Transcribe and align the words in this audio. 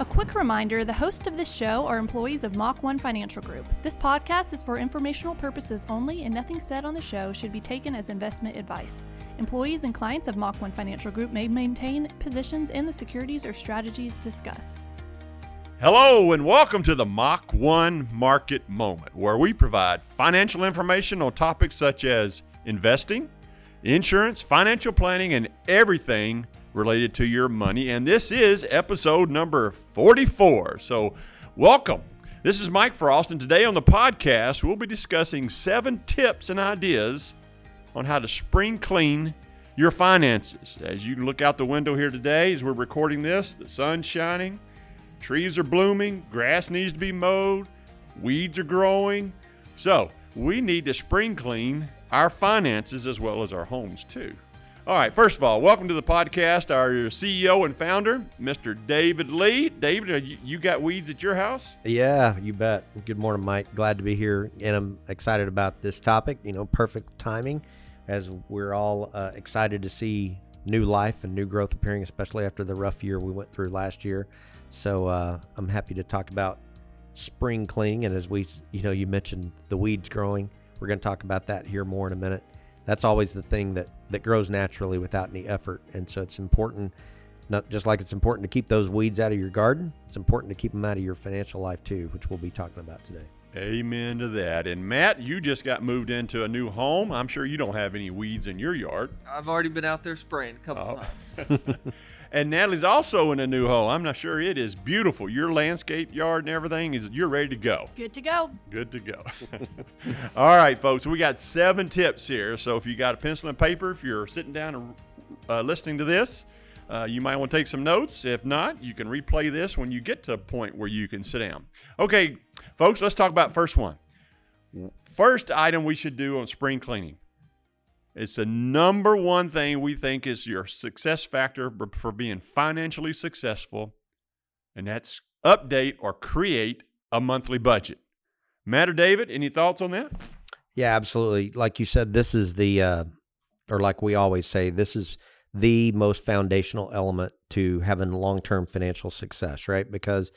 A 0.00 0.04
quick 0.04 0.36
reminder 0.36 0.84
the 0.84 0.92
hosts 0.92 1.26
of 1.26 1.36
this 1.36 1.52
show 1.52 1.84
are 1.88 1.98
employees 1.98 2.44
of 2.44 2.54
Mach 2.54 2.84
1 2.84 3.00
Financial 3.00 3.42
Group. 3.42 3.66
This 3.82 3.96
podcast 3.96 4.52
is 4.52 4.62
for 4.62 4.78
informational 4.78 5.34
purposes 5.34 5.84
only, 5.88 6.22
and 6.22 6.32
nothing 6.32 6.60
said 6.60 6.84
on 6.84 6.94
the 6.94 7.00
show 7.00 7.32
should 7.32 7.50
be 7.50 7.60
taken 7.60 7.96
as 7.96 8.08
investment 8.08 8.56
advice. 8.56 9.08
Employees 9.38 9.82
and 9.82 9.92
clients 9.92 10.28
of 10.28 10.36
Mach 10.36 10.54
1 10.62 10.70
Financial 10.70 11.10
Group 11.10 11.32
may 11.32 11.48
maintain 11.48 12.06
positions 12.20 12.70
in 12.70 12.86
the 12.86 12.92
securities 12.92 13.44
or 13.44 13.52
strategies 13.52 14.20
discussed. 14.20 14.78
Hello, 15.80 16.30
and 16.30 16.46
welcome 16.46 16.84
to 16.84 16.94
the 16.94 17.04
Mach 17.04 17.52
1 17.52 18.08
Market 18.12 18.68
Moment, 18.68 19.16
where 19.16 19.36
we 19.36 19.52
provide 19.52 20.00
financial 20.00 20.62
information 20.62 21.20
on 21.22 21.32
topics 21.32 21.74
such 21.74 22.04
as 22.04 22.44
investing, 22.66 23.28
insurance, 23.82 24.42
financial 24.42 24.92
planning, 24.92 25.34
and 25.34 25.48
everything 25.66 26.46
related 26.78 27.12
to 27.12 27.26
your 27.26 27.48
money. 27.48 27.90
And 27.90 28.06
this 28.06 28.30
is 28.30 28.64
episode 28.70 29.28
number 29.30 29.72
44. 29.72 30.78
So, 30.78 31.14
welcome. 31.56 32.02
This 32.44 32.60
is 32.60 32.70
Mike 32.70 32.94
Frost, 32.94 33.32
and 33.32 33.40
today 33.40 33.64
on 33.64 33.74
the 33.74 33.82
podcast, 33.82 34.62
we'll 34.62 34.76
be 34.76 34.86
discussing 34.86 35.50
seven 35.50 36.00
tips 36.06 36.50
and 36.50 36.60
ideas 36.60 37.34
on 37.96 38.04
how 38.04 38.20
to 38.20 38.28
spring 38.28 38.78
clean 38.78 39.34
your 39.76 39.90
finances. 39.90 40.78
As 40.80 41.04
you 41.04 41.16
can 41.16 41.26
look 41.26 41.42
out 41.42 41.58
the 41.58 41.66
window 41.66 41.96
here 41.96 42.10
today, 42.10 42.52
as 42.52 42.62
we're 42.62 42.72
recording 42.72 43.22
this, 43.22 43.54
the 43.54 43.68
sun's 43.68 44.06
shining, 44.06 44.60
trees 45.18 45.58
are 45.58 45.64
blooming, 45.64 46.24
grass 46.30 46.70
needs 46.70 46.92
to 46.92 46.98
be 46.98 47.10
mowed, 47.10 47.66
weeds 48.22 48.56
are 48.56 48.64
growing. 48.64 49.32
So, 49.76 50.10
we 50.36 50.60
need 50.60 50.86
to 50.86 50.94
spring 50.94 51.34
clean 51.34 51.88
our 52.12 52.30
finances 52.30 53.04
as 53.04 53.18
well 53.18 53.42
as 53.42 53.52
our 53.52 53.64
homes, 53.64 54.04
too. 54.04 54.36
All 54.88 54.94
right, 54.94 55.12
first 55.12 55.36
of 55.36 55.42
all, 55.44 55.60
welcome 55.60 55.86
to 55.88 55.92
the 55.92 56.02
podcast, 56.02 56.74
our 56.74 57.10
CEO 57.10 57.66
and 57.66 57.76
founder, 57.76 58.24
Mr. 58.40 58.74
David 58.86 59.30
Lee. 59.30 59.68
David, 59.68 60.26
you, 60.26 60.38
you 60.42 60.58
got 60.58 60.80
weeds 60.80 61.10
at 61.10 61.22
your 61.22 61.34
house? 61.34 61.76
Yeah, 61.84 62.38
you 62.38 62.54
bet. 62.54 62.84
Good 63.04 63.18
morning, 63.18 63.44
Mike. 63.44 63.74
Glad 63.74 63.98
to 63.98 64.02
be 64.02 64.14
here, 64.14 64.50
and 64.62 64.74
I'm 64.74 64.98
excited 65.08 65.46
about 65.46 65.80
this 65.80 66.00
topic. 66.00 66.38
You 66.42 66.54
know, 66.54 66.64
perfect 66.64 67.18
timing 67.18 67.66
as 68.08 68.30
we're 68.48 68.72
all 68.72 69.10
uh, 69.12 69.32
excited 69.34 69.82
to 69.82 69.90
see 69.90 70.38
new 70.64 70.86
life 70.86 71.22
and 71.22 71.34
new 71.34 71.44
growth 71.44 71.74
appearing, 71.74 72.02
especially 72.02 72.46
after 72.46 72.64
the 72.64 72.74
rough 72.74 73.04
year 73.04 73.20
we 73.20 73.30
went 73.30 73.52
through 73.52 73.68
last 73.68 74.06
year. 74.06 74.26
So 74.70 75.06
uh, 75.06 75.38
I'm 75.58 75.68
happy 75.68 75.92
to 75.96 76.02
talk 76.02 76.30
about 76.30 76.60
spring 77.12 77.66
cleaning, 77.66 78.06
and 78.06 78.16
as 78.16 78.30
we, 78.30 78.46
you 78.70 78.80
know, 78.80 78.92
you 78.92 79.06
mentioned 79.06 79.52
the 79.68 79.76
weeds 79.76 80.08
growing. 80.08 80.48
We're 80.80 80.88
going 80.88 80.98
to 80.98 81.04
talk 81.04 81.24
about 81.24 81.44
that 81.48 81.66
here 81.66 81.84
more 81.84 82.06
in 82.06 82.14
a 82.14 82.16
minute 82.16 82.42
that's 82.88 83.04
always 83.04 83.34
the 83.34 83.42
thing 83.42 83.74
that 83.74 83.86
that 84.08 84.22
grows 84.22 84.48
naturally 84.48 84.96
without 84.96 85.28
any 85.28 85.46
effort. 85.46 85.82
And 85.92 86.08
so 86.08 86.22
it's 86.22 86.38
important 86.38 86.94
not 87.50 87.68
just 87.68 87.84
like 87.86 88.00
it's 88.00 88.14
important 88.14 88.44
to 88.44 88.48
keep 88.48 88.66
those 88.68 88.88
weeds 88.88 89.20
out 89.20 89.32
of 89.32 89.38
your 89.38 89.48
garden 89.48 89.92
it's 90.06 90.16
important 90.16 90.50
to 90.50 90.54
keep 90.54 90.72
them 90.72 90.84
out 90.84 90.96
of 90.96 91.02
your 91.02 91.14
financial 91.14 91.60
life 91.60 91.82
too 91.82 92.10
which 92.12 92.28
we'll 92.28 92.38
be 92.38 92.50
talking 92.50 92.80
about 92.80 93.02
today 93.06 93.24
amen 93.56 94.18
to 94.18 94.28
that 94.28 94.66
and 94.66 94.86
matt 94.86 95.20
you 95.20 95.40
just 95.40 95.64
got 95.64 95.82
moved 95.82 96.10
into 96.10 96.44
a 96.44 96.48
new 96.48 96.68
home 96.68 97.10
i'm 97.10 97.26
sure 97.26 97.44
you 97.44 97.56
don't 97.56 97.74
have 97.74 97.94
any 97.94 98.10
weeds 98.10 98.46
in 98.46 98.58
your 98.58 98.74
yard 98.74 99.10
i've 99.28 99.48
already 99.48 99.70
been 99.70 99.84
out 99.84 100.02
there 100.02 100.16
spraying 100.16 100.56
a 100.56 100.58
couple 100.58 101.00
oh. 101.00 101.44
times 101.44 101.60
and 102.32 102.50
Natalie's 102.50 102.84
also 102.84 103.32
in 103.32 103.40
a 103.40 103.46
new 103.46 103.66
home. 103.66 103.90
I'm 103.90 104.02
not 104.02 104.16
sure 104.16 104.40
it 104.40 104.58
is 104.58 104.74
beautiful. 104.74 105.28
Your 105.28 105.52
landscape 105.52 106.14
yard 106.14 106.44
and 106.44 106.54
everything 106.54 106.94
is 106.94 107.08
you're 107.10 107.28
ready 107.28 107.48
to 107.48 107.56
go. 107.56 107.86
Good 107.96 108.12
to 108.14 108.20
go. 108.20 108.50
Good 108.70 108.92
to 108.92 109.00
go. 109.00 109.22
All 110.36 110.56
right, 110.56 110.78
folks. 110.78 111.06
We 111.06 111.18
got 111.18 111.40
seven 111.40 111.88
tips 111.88 112.26
here. 112.26 112.58
So 112.58 112.76
if 112.76 112.86
you 112.86 112.96
got 112.96 113.14
a 113.14 113.18
pencil 113.18 113.48
and 113.48 113.58
paper, 113.58 113.90
if 113.90 114.04
you're 114.04 114.26
sitting 114.26 114.52
down 114.52 114.74
and 114.74 114.94
uh, 115.48 115.62
listening 115.62 115.98
to 115.98 116.04
this, 116.04 116.44
uh, 116.90 117.06
you 117.08 117.20
might 117.20 117.36
want 117.36 117.50
to 117.50 117.56
take 117.56 117.66
some 117.66 117.84
notes. 117.84 118.24
If 118.24 118.44
not, 118.44 118.82
you 118.82 118.94
can 118.94 119.08
replay 119.08 119.52
this 119.52 119.76
when 119.76 119.90
you 119.90 120.00
get 120.00 120.22
to 120.24 120.32
a 120.32 120.38
point 120.38 120.76
where 120.76 120.88
you 120.88 121.06
can 121.06 121.22
sit 121.22 121.40
down. 121.40 121.66
Okay, 121.98 122.36
folks. 122.78 123.02
Let's 123.02 123.14
talk 123.14 123.30
about 123.30 123.52
first 123.52 123.76
one. 123.76 123.98
First 125.04 125.50
item 125.50 125.84
we 125.84 125.94
should 125.94 126.16
do 126.16 126.38
on 126.38 126.46
spring 126.46 126.80
cleaning 126.80 127.18
it's 128.18 128.34
the 128.34 128.46
number 128.46 129.16
one 129.16 129.48
thing 129.48 129.80
we 129.80 129.94
think 129.94 130.26
is 130.26 130.44
your 130.44 130.66
success 130.66 131.22
factor 131.24 131.72
for 131.92 132.10
being 132.10 132.40
financially 132.40 133.12
successful, 133.12 133.94
and 134.74 134.88
that's 134.88 135.20
update 135.46 135.94
or 136.00 136.12
create 136.12 136.82
a 137.12 137.20
monthly 137.20 137.58
budget. 137.58 137.98
Matt 138.66 138.88
or 138.88 138.92
David, 138.92 139.30
any 139.30 139.48
thoughts 139.48 139.80
on 139.80 139.92
that? 139.92 140.10
Yeah, 140.74 140.96
absolutely. 140.96 141.52
Like 141.52 141.78
you 141.78 141.86
said, 141.86 142.12
this 142.12 142.34
is 142.34 142.54
the, 142.54 142.82
uh, 142.82 143.04
or 143.70 143.78
like 143.78 144.02
we 144.02 144.16
always 144.16 144.46
say, 144.46 144.70
this 144.70 144.96
is 144.96 145.16
the 145.54 145.92
most 145.92 146.24
foundational 146.24 146.90
element 146.92 147.32
to 147.50 147.80
having 147.80 148.10
long 148.10 148.40
term 148.40 148.66
financial 148.66 149.10
success, 149.10 149.68
right? 149.68 149.88
Because 149.88 150.32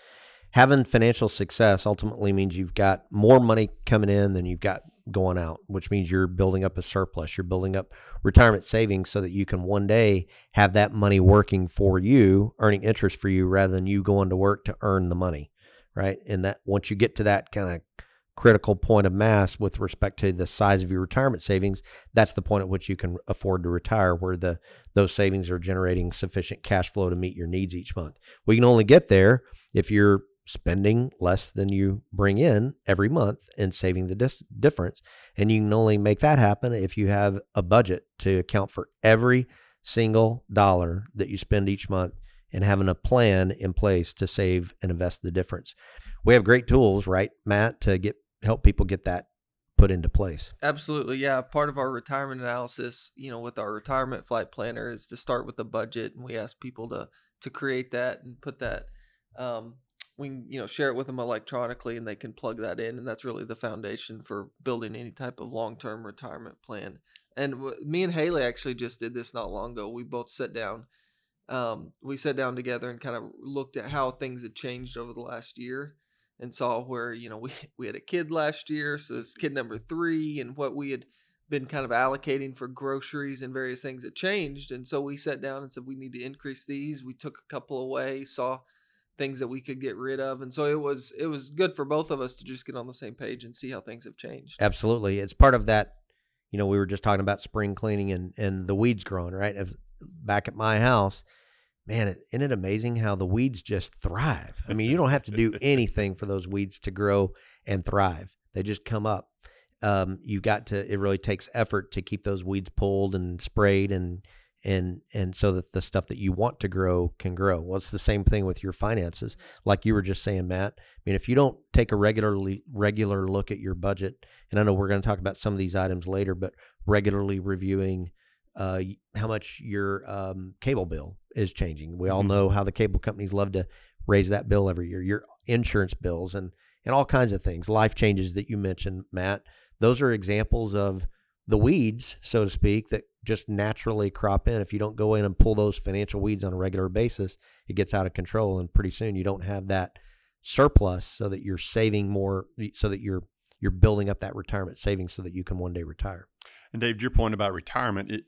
having 0.51 0.83
financial 0.83 1.29
success 1.29 1.85
ultimately 1.85 2.33
means 2.33 2.55
you've 2.55 2.75
got 2.75 3.03
more 3.11 3.39
money 3.39 3.69
coming 3.85 4.09
in 4.09 4.33
than 4.33 4.45
you've 4.45 4.59
got 4.59 4.81
going 5.09 5.37
out, 5.37 5.59
which 5.67 5.89
means 5.89 6.11
you're 6.11 6.27
building 6.27 6.63
up 6.63 6.77
a 6.77 6.81
surplus. 6.81 7.37
You're 7.37 7.43
building 7.43 7.75
up 7.75 7.91
retirement 8.23 8.63
savings 8.63 9.09
so 9.09 9.21
that 9.21 9.31
you 9.31 9.45
can 9.45 9.63
one 9.63 9.87
day 9.87 10.27
have 10.51 10.73
that 10.73 10.93
money 10.93 11.19
working 11.19 11.67
for 11.67 11.97
you, 11.99 12.53
earning 12.59 12.83
interest 12.83 13.19
for 13.19 13.29
you 13.29 13.47
rather 13.47 13.73
than 13.73 13.87
you 13.87 14.03
going 14.03 14.29
to 14.29 14.35
work 14.35 14.65
to 14.65 14.77
earn 14.81 15.09
the 15.09 15.15
money, 15.15 15.51
right? 15.95 16.19
And 16.27 16.45
that 16.45 16.59
once 16.65 16.89
you 16.89 16.95
get 16.95 17.15
to 17.17 17.23
that 17.23 17.51
kind 17.51 17.69
of 17.69 17.81
critical 18.37 18.75
point 18.75 19.05
of 19.05 19.13
mass 19.13 19.59
with 19.59 19.79
respect 19.79 20.17
to 20.17 20.31
the 20.31 20.47
size 20.47 20.83
of 20.83 20.91
your 20.91 21.01
retirement 21.01 21.43
savings, 21.43 21.81
that's 22.13 22.33
the 22.33 22.41
point 22.41 22.61
at 22.61 22.69
which 22.69 22.89
you 22.89 22.95
can 22.95 23.17
afford 23.27 23.63
to 23.63 23.69
retire 23.69 24.15
where 24.15 24.37
the 24.37 24.59
those 24.93 25.11
savings 25.11 25.49
are 25.49 25.59
generating 25.59 26.11
sufficient 26.11 26.63
cash 26.63 26.91
flow 26.91 27.09
to 27.09 27.15
meet 27.15 27.35
your 27.35 27.47
needs 27.47 27.75
each 27.75 27.95
month. 27.95 28.17
We 28.45 28.55
can 28.55 28.63
only 28.63 28.83
get 28.83 29.09
there 29.09 29.43
if 29.73 29.91
you're 29.91 30.23
spending 30.45 31.11
less 31.19 31.49
than 31.49 31.69
you 31.69 32.01
bring 32.11 32.37
in 32.37 32.73
every 32.87 33.09
month 33.09 33.47
and 33.57 33.73
saving 33.73 34.07
the 34.07 34.15
dis- 34.15 34.43
difference. 34.59 35.01
And 35.37 35.51
you 35.51 35.61
can 35.61 35.73
only 35.73 35.97
make 35.97 36.19
that 36.19 36.39
happen 36.39 36.73
if 36.73 36.97
you 36.97 37.07
have 37.07 37.39
a 37.55 37.61
budget 37.61 38.05
to 38.19 38.39
account 38.39 38.71
for 38.71 38.89
every 39.03 39.47
single 39.83 40.43
dollar 40.51 41.05
that 41.13 41.29
you 41.29 41.37
spend 41.37 41.69
each 41.69 41.89
month 41.89 42.13
and 42.51 42.63
having 42.63 42.89
a 42.89 42.95
plan 42.95 43.51
in 43.51 43.73
place 43.73 44.13
to 44.13 44.27
save 44.27 44.73
and 44.81 44.91
invest 44.91 45.21
the 45.21 45.31
difference. 45.31 45.73
We 46.25 46.33
have 46.33 46.43
great 46.43 46.67
tools, 46.67 47.07
right, 47.07 47.31
Matt, 47.45 47.81
to 47.81 47.97
get 47.97 48.15
help 48.43 48.63
people 48.63 48.85
get 48.85 49.05
that 49.05 49.27
put 49.77 49.91
into 49.91 50.09
place. 50.09 50.51
Absolutely. 50.61 51.17
Yeah, 51.17 51.41
part 51.41 51.69
of 51.69 51.77
our 51.77 51.91
retirement 51.91 52.41
analysis, 52.41 53.11
you 53.15 53.31
know, 53.31 53.39
with 53.39 53.57
our 53.57 53.73
retirement 53.73 54.27
flight 54.27 54.51
planner 54.51 54.89
is 54.89 55.07
to 55.07 55.17
start 55.17 55.45
with 55.45 55.57
the 55.57 55.65
budget 55.65 56.13
and 56.15 56.23
we 56.23 56.37
ask 56.37 56.59
people 56.59 56.89
to 56.89 57.09
to 57.41 57.49
create 57.49 57.91
that 57.91 58.21
and 58.23 58.39
put 58.41 58.59
that 58.59 58.85
um, 59.37 59.75
we 60.21 60.29
can, 60.29 60.45
you 60.47 60.59
know 60.59 60.67
share 60.67 60.89
it 60.89 60.95
with 60.95 61.07
them 61.07 61.19
electronically 61.19 61.97
and 61.97 62.07
they 62.07 62.15
can 62.15 62.33
plug 62.33 62.59
that 62.61 62.79
in 62.79 62.97
and 62.97 63.07
that's 63.07 63.25
really 63.25 63.43
the 63.43 63.55
foundation 63.55 64.21
for 64.21 64.49
building 64.63 64.95
any 64.95 65.11
type 65.11 65.39
of 65.39 65.51
long-term 65.51 66.05
retirement 66.05 66.61
plan. 66.61 66.99
And 67.35 67.53
w- 67.53 67.75
me 67.85 68.03
and 68.03 68.13
haley 68.13 68.43
actually 68.43 68.75
just 68.75 68.99
did 68.99 69.13
this 69.13 69.33
not 69.33 69.49
long 69.49 69.71
ago. 69.71 69.89
We 69.89 70.03
both 70.03 70.29
sat 70.29 70.53
down 70.53 70.85
um, 71.49 71.91
we 72.01 72.15
sat 72.15 72.37
down 72.37 72.55
together 72.55 72.89
and 72.89 73.01
kind 73.01 73.15
of 73.15 73.23
looked 73.41 73.75
at 73.75 73.91
how 73.91 74.11
things 74.11 74.43
had 74.43 74.55
changed 74.55 74.95
over 74.95 75.11
the 75.11 75.19
last 75.19 75.57
year 75.57 75.95
and 76.39 76.53
saw 76.53 76.81
where 76.81 77.13
you 77.13 77.29
know 77.29 77.37
we, 77.37 77.51
we 77.77 77.87
had 77.87 77.95
a 77.95 78.01
kid 78.01 78.31
last 78.31 78.69
year 78.69 78.97
so 78.97 79.15
it's 79.15 79.33
kid 79.33 79.53
number 79.53 79.77
three 79.77 80.39
and 80.39 80.55
what 80.55 80.75
we 80.75 80.91
had 80.91 81.05
been 81.51 81.65
kind 81.65 81.83
of 81.83 81.91
allocating 81.91 82.57
for 82.57 82.67
groceries 82.67 83.41
and 83.41 83.53
various 83.53 83.81
things 83.81 84.03
had 84.03 84.15
changed. 84.15 84.71
And 84.71 84.87
so 84.87 85.01
we 85.01 85.17
sat 85.17 85.41
down 85.41 85.61
and 85.61 85.71
said 85.71 85.83
we 85.85 85.95
need 85.95 86.13
to 86.13 86.23
increase 86.23 86.65
these. 86.65 87.03
We 87.03 87.13
took 87.13 87.37
a 87.37 87.53
couple 87.53 87.77
away 87.77 88.23
saw 88.23 88.61
things 89.21 89.37
that 89.37 89.47
we 89.47 89.61
could 89.61 89.79
get 89.79 89.95
rid 89.97 90.19
of 90.19 90.41
and 90.41 90.51
so 90.51 90.65
it 90.65 90.81
was 90.81 91.13
it 91.15 91.27
was 91.27 91.51
good 91.51 91.75
for 91.75 91.85
both 91.85 92.09
of 92.09 92.19
us 92.19 92.37
to 92.37 92.43
just 92.43 92.65
get 92.65 92.75
on 92.75 92.87
the 92.87 92.93
same 92.93 93.13
page 93.13 93.43
and 93.43 93.55
see 93.55 93.69
how 93.69 93.79
things 93.79 94.03
have 94.03 94.17
changed. 94.17 94.55
Absolutely. 94.59 95.19
It's 95.19 95.31
part 95.31 95.53
of 95.53 95.67
that 95.67 95.93
you 96.49 96.57
know 96.57 96.65
we 96.65 96.75
were 96.75 96.87
just 96.87 97.03
talking 97.03 97.19
about 97.19 97.39
spring 97.39 97.75
cleaning 97.75 98.11
and 98.11 98.33
and 98.35 98.65
the 98.65 98.73
weeds 98.73 99.03
growing 99.03 99.35
right? 99.35 99.55
If, 99.55 99.75
back 100.01 100.47
at 100.47 100.55
my 100.55 100.79
house 100.79 101.23
man 101.85 102.15
isn't 102.31 102.41
it 102.41 102.51
amazing 102.51 102.95
how 102.95 103.15
the 103.15 103.27
weeds 103.27 103.61
just 103.61 103.93
thrive? 104.01 104.63
I 104.67 104.73
mean 104.73 104.89
you 104.89 104.97
don't 104.97 105.11
have 105.11 105.23
to 105.25 105.31
do 105.31 105.53
anything 105.61 106.15
for 106.15 106.25
those 106.25 106.47
weeds 106.47 106.79
to 106.79 106.89
grow 106.89 107.33
and 107.67 107.85
thrive. 107.85 108.31
They 108.55 108.63
just 108.63 108.85
come 108.85 109.05
up. 109.05 109.29
Um, 109.83 110.17
you 110.23 110.41
got 110.41 110.65
to 110.67 110.91
it 110.91 110.97
really 110.97 111.19
takes 111.19 111.47
effort 111.53 111.91
to 111.91 112.01
keep 112.01 112.23
those 112.23 112.43
weeds 112.43 112.71
pulled 112.75 113.13
and 113.13 113.39
sprayed 113.39 113.91
and 113.91 114.25
and 114.63 115.01
and 115.13 115.35
so 115.35 115.51
that 115.53 115.71
the 115.71 115.81
stuff 115.81 116.07
that 116.07 116.17
you 116.17 116.31
want 116.31 116.59
to 116.59 116.67
grow 116.67 117.13
can 117.17 117.35
grow. 117.35 117.59
Well, 117.61 117.77
it's 117.77 117.91
the 117.91 117.99
same 117.99 118.23
thing 118.23 118.45
with 118.45 118.63
your 118.63 118.73
finances. 118.73 119.35
Like 119.65 119.85
you 119.85 119.93
were 119.93 120.01
just 120.01 120.23
saying, 120.23 120.47
Matt. 120.47 120.73
I 120.77 121.01
mean, 121.05 121.15
if 121.15 121.27
you 121.27 121.35
don't 121.35 121.57
take 121.73 121.91
a 121.91 121.95
regularly 121.95 122.63
regular 122.71 123.27
look 123.27 123.51
at 123.51 123.59
your 123.59 123.75
budget, 123.75 124.25
and 124.51 124.59
I 124.59 124.63
know 124.63 124.73
we're 124.73 124.87
going 124.87 125.01
to 125.01 125.07
talk 125.07 125.19
about 125.19 125.37
some 125.37 125.53
of 125.53 125.59
these 125.59 125.75
items 125.75 126.07
later, 126.07 126.35
but 126.35 126.53
regularly 126.85 127.39
reviewing 127.39 128.11
uh, 128.55 128.81
how 129.15 129.27
much 129.27 129.59
your 129.63 130.09
um, 130.09 130.55
cable 130.61 130.85
bill 130.85 131.17
is 131.35 131.53
changing. 131.53 131.97
We 131.97 132.09
all 132.09 132.19
mm-hmm. 132.19 132.29
know 132.29 132.49
how 132.49 132.63
the 132.63 132.71
cable 132.71 132.99
companies 132.99 133.33
love 133.33 133.53
to 133.53 133.65
raise 134.07 134.29
that 134.29 134.49
bill 134.49 134.69
every 134.69 134.89
year. 134.89 135.01
Your 135.01 135.23
insurance 135.47 135.93
bills 135.93 136.35
and 136.35 136.51
and 136.83 136.95
all 136.95 137.05
kinds 137.05 137.31
of 137.31 137.43
things, 137.43 137.69
life 137.69 137.93
changes 137.93 138.33
that 138.33 138.49
you 138.49 138.57
mentioned, 138.57 139.03
Matt. 139.11 139.43
Those 139.79 140.01
are 140.01 140.11
examples 140.11 140.73
of 140.73 141.05
the 141.47 141.57
weeds, 141.57 142.17
so 142.21 142.45
to 142.45 142.49
speak, 142.49 142.89
that 142.89 143.03
just 143.23 143.49
naturally 143.49 144.09
crop 144.09 144.47
in. 144.47 144.61
If 144.61 144.73
you 144.73 144.79
don't 144.79 144.95
go 144.95 145.15
in 145.15 145.25
and 145.25 145.37
pull 145.37 145.55
those 145.55 145.77
financial 145.77 146.21
weeds 146.21 146.43
on 146.43 146.53
a 146.53 146.57
regular 146.57 146.89
basis, 146.89 147.37
it 147.67 147.75
gets 147.75 147.93
out 147.93 148.05
of 148.05 148.13
control, 148.13 148.59
and 148.59 148.73
pretty 148.73 148.91
soon 148.91 149.15
you 149.15 149.23
don't 149.23 149.43
have 149.43 149.67
that 149.67 149.97
surplus, 150.41 151.05
so 151.05 151.29
that 151.29 151.43
you're 151.43 151.57
saving 151.57 152.09
more, 152.09 152.45
so 152.73 152.89
that 152.89 152.99
you're 152.99 153.23
you're 153.59 153.71
building 153.71 154.09
up 154.09 154.19
that 154.21 154.35
retirement 154.35 154.79
savings, 154.79 155.13
so 155.13 155.21
that 155.21 155.33
you 155.33 155.43
can 155.43 155.59
one 155.59 155.73
day 155.73 155.83
retire. 155.83 156.27
And 156.73 156.81
Dave, 156.81 157.01
your 157.01 157.11
point 157.11 157.35
about 157.35 157.53
retirement, 157.53 158.11
it, 158.11 158.23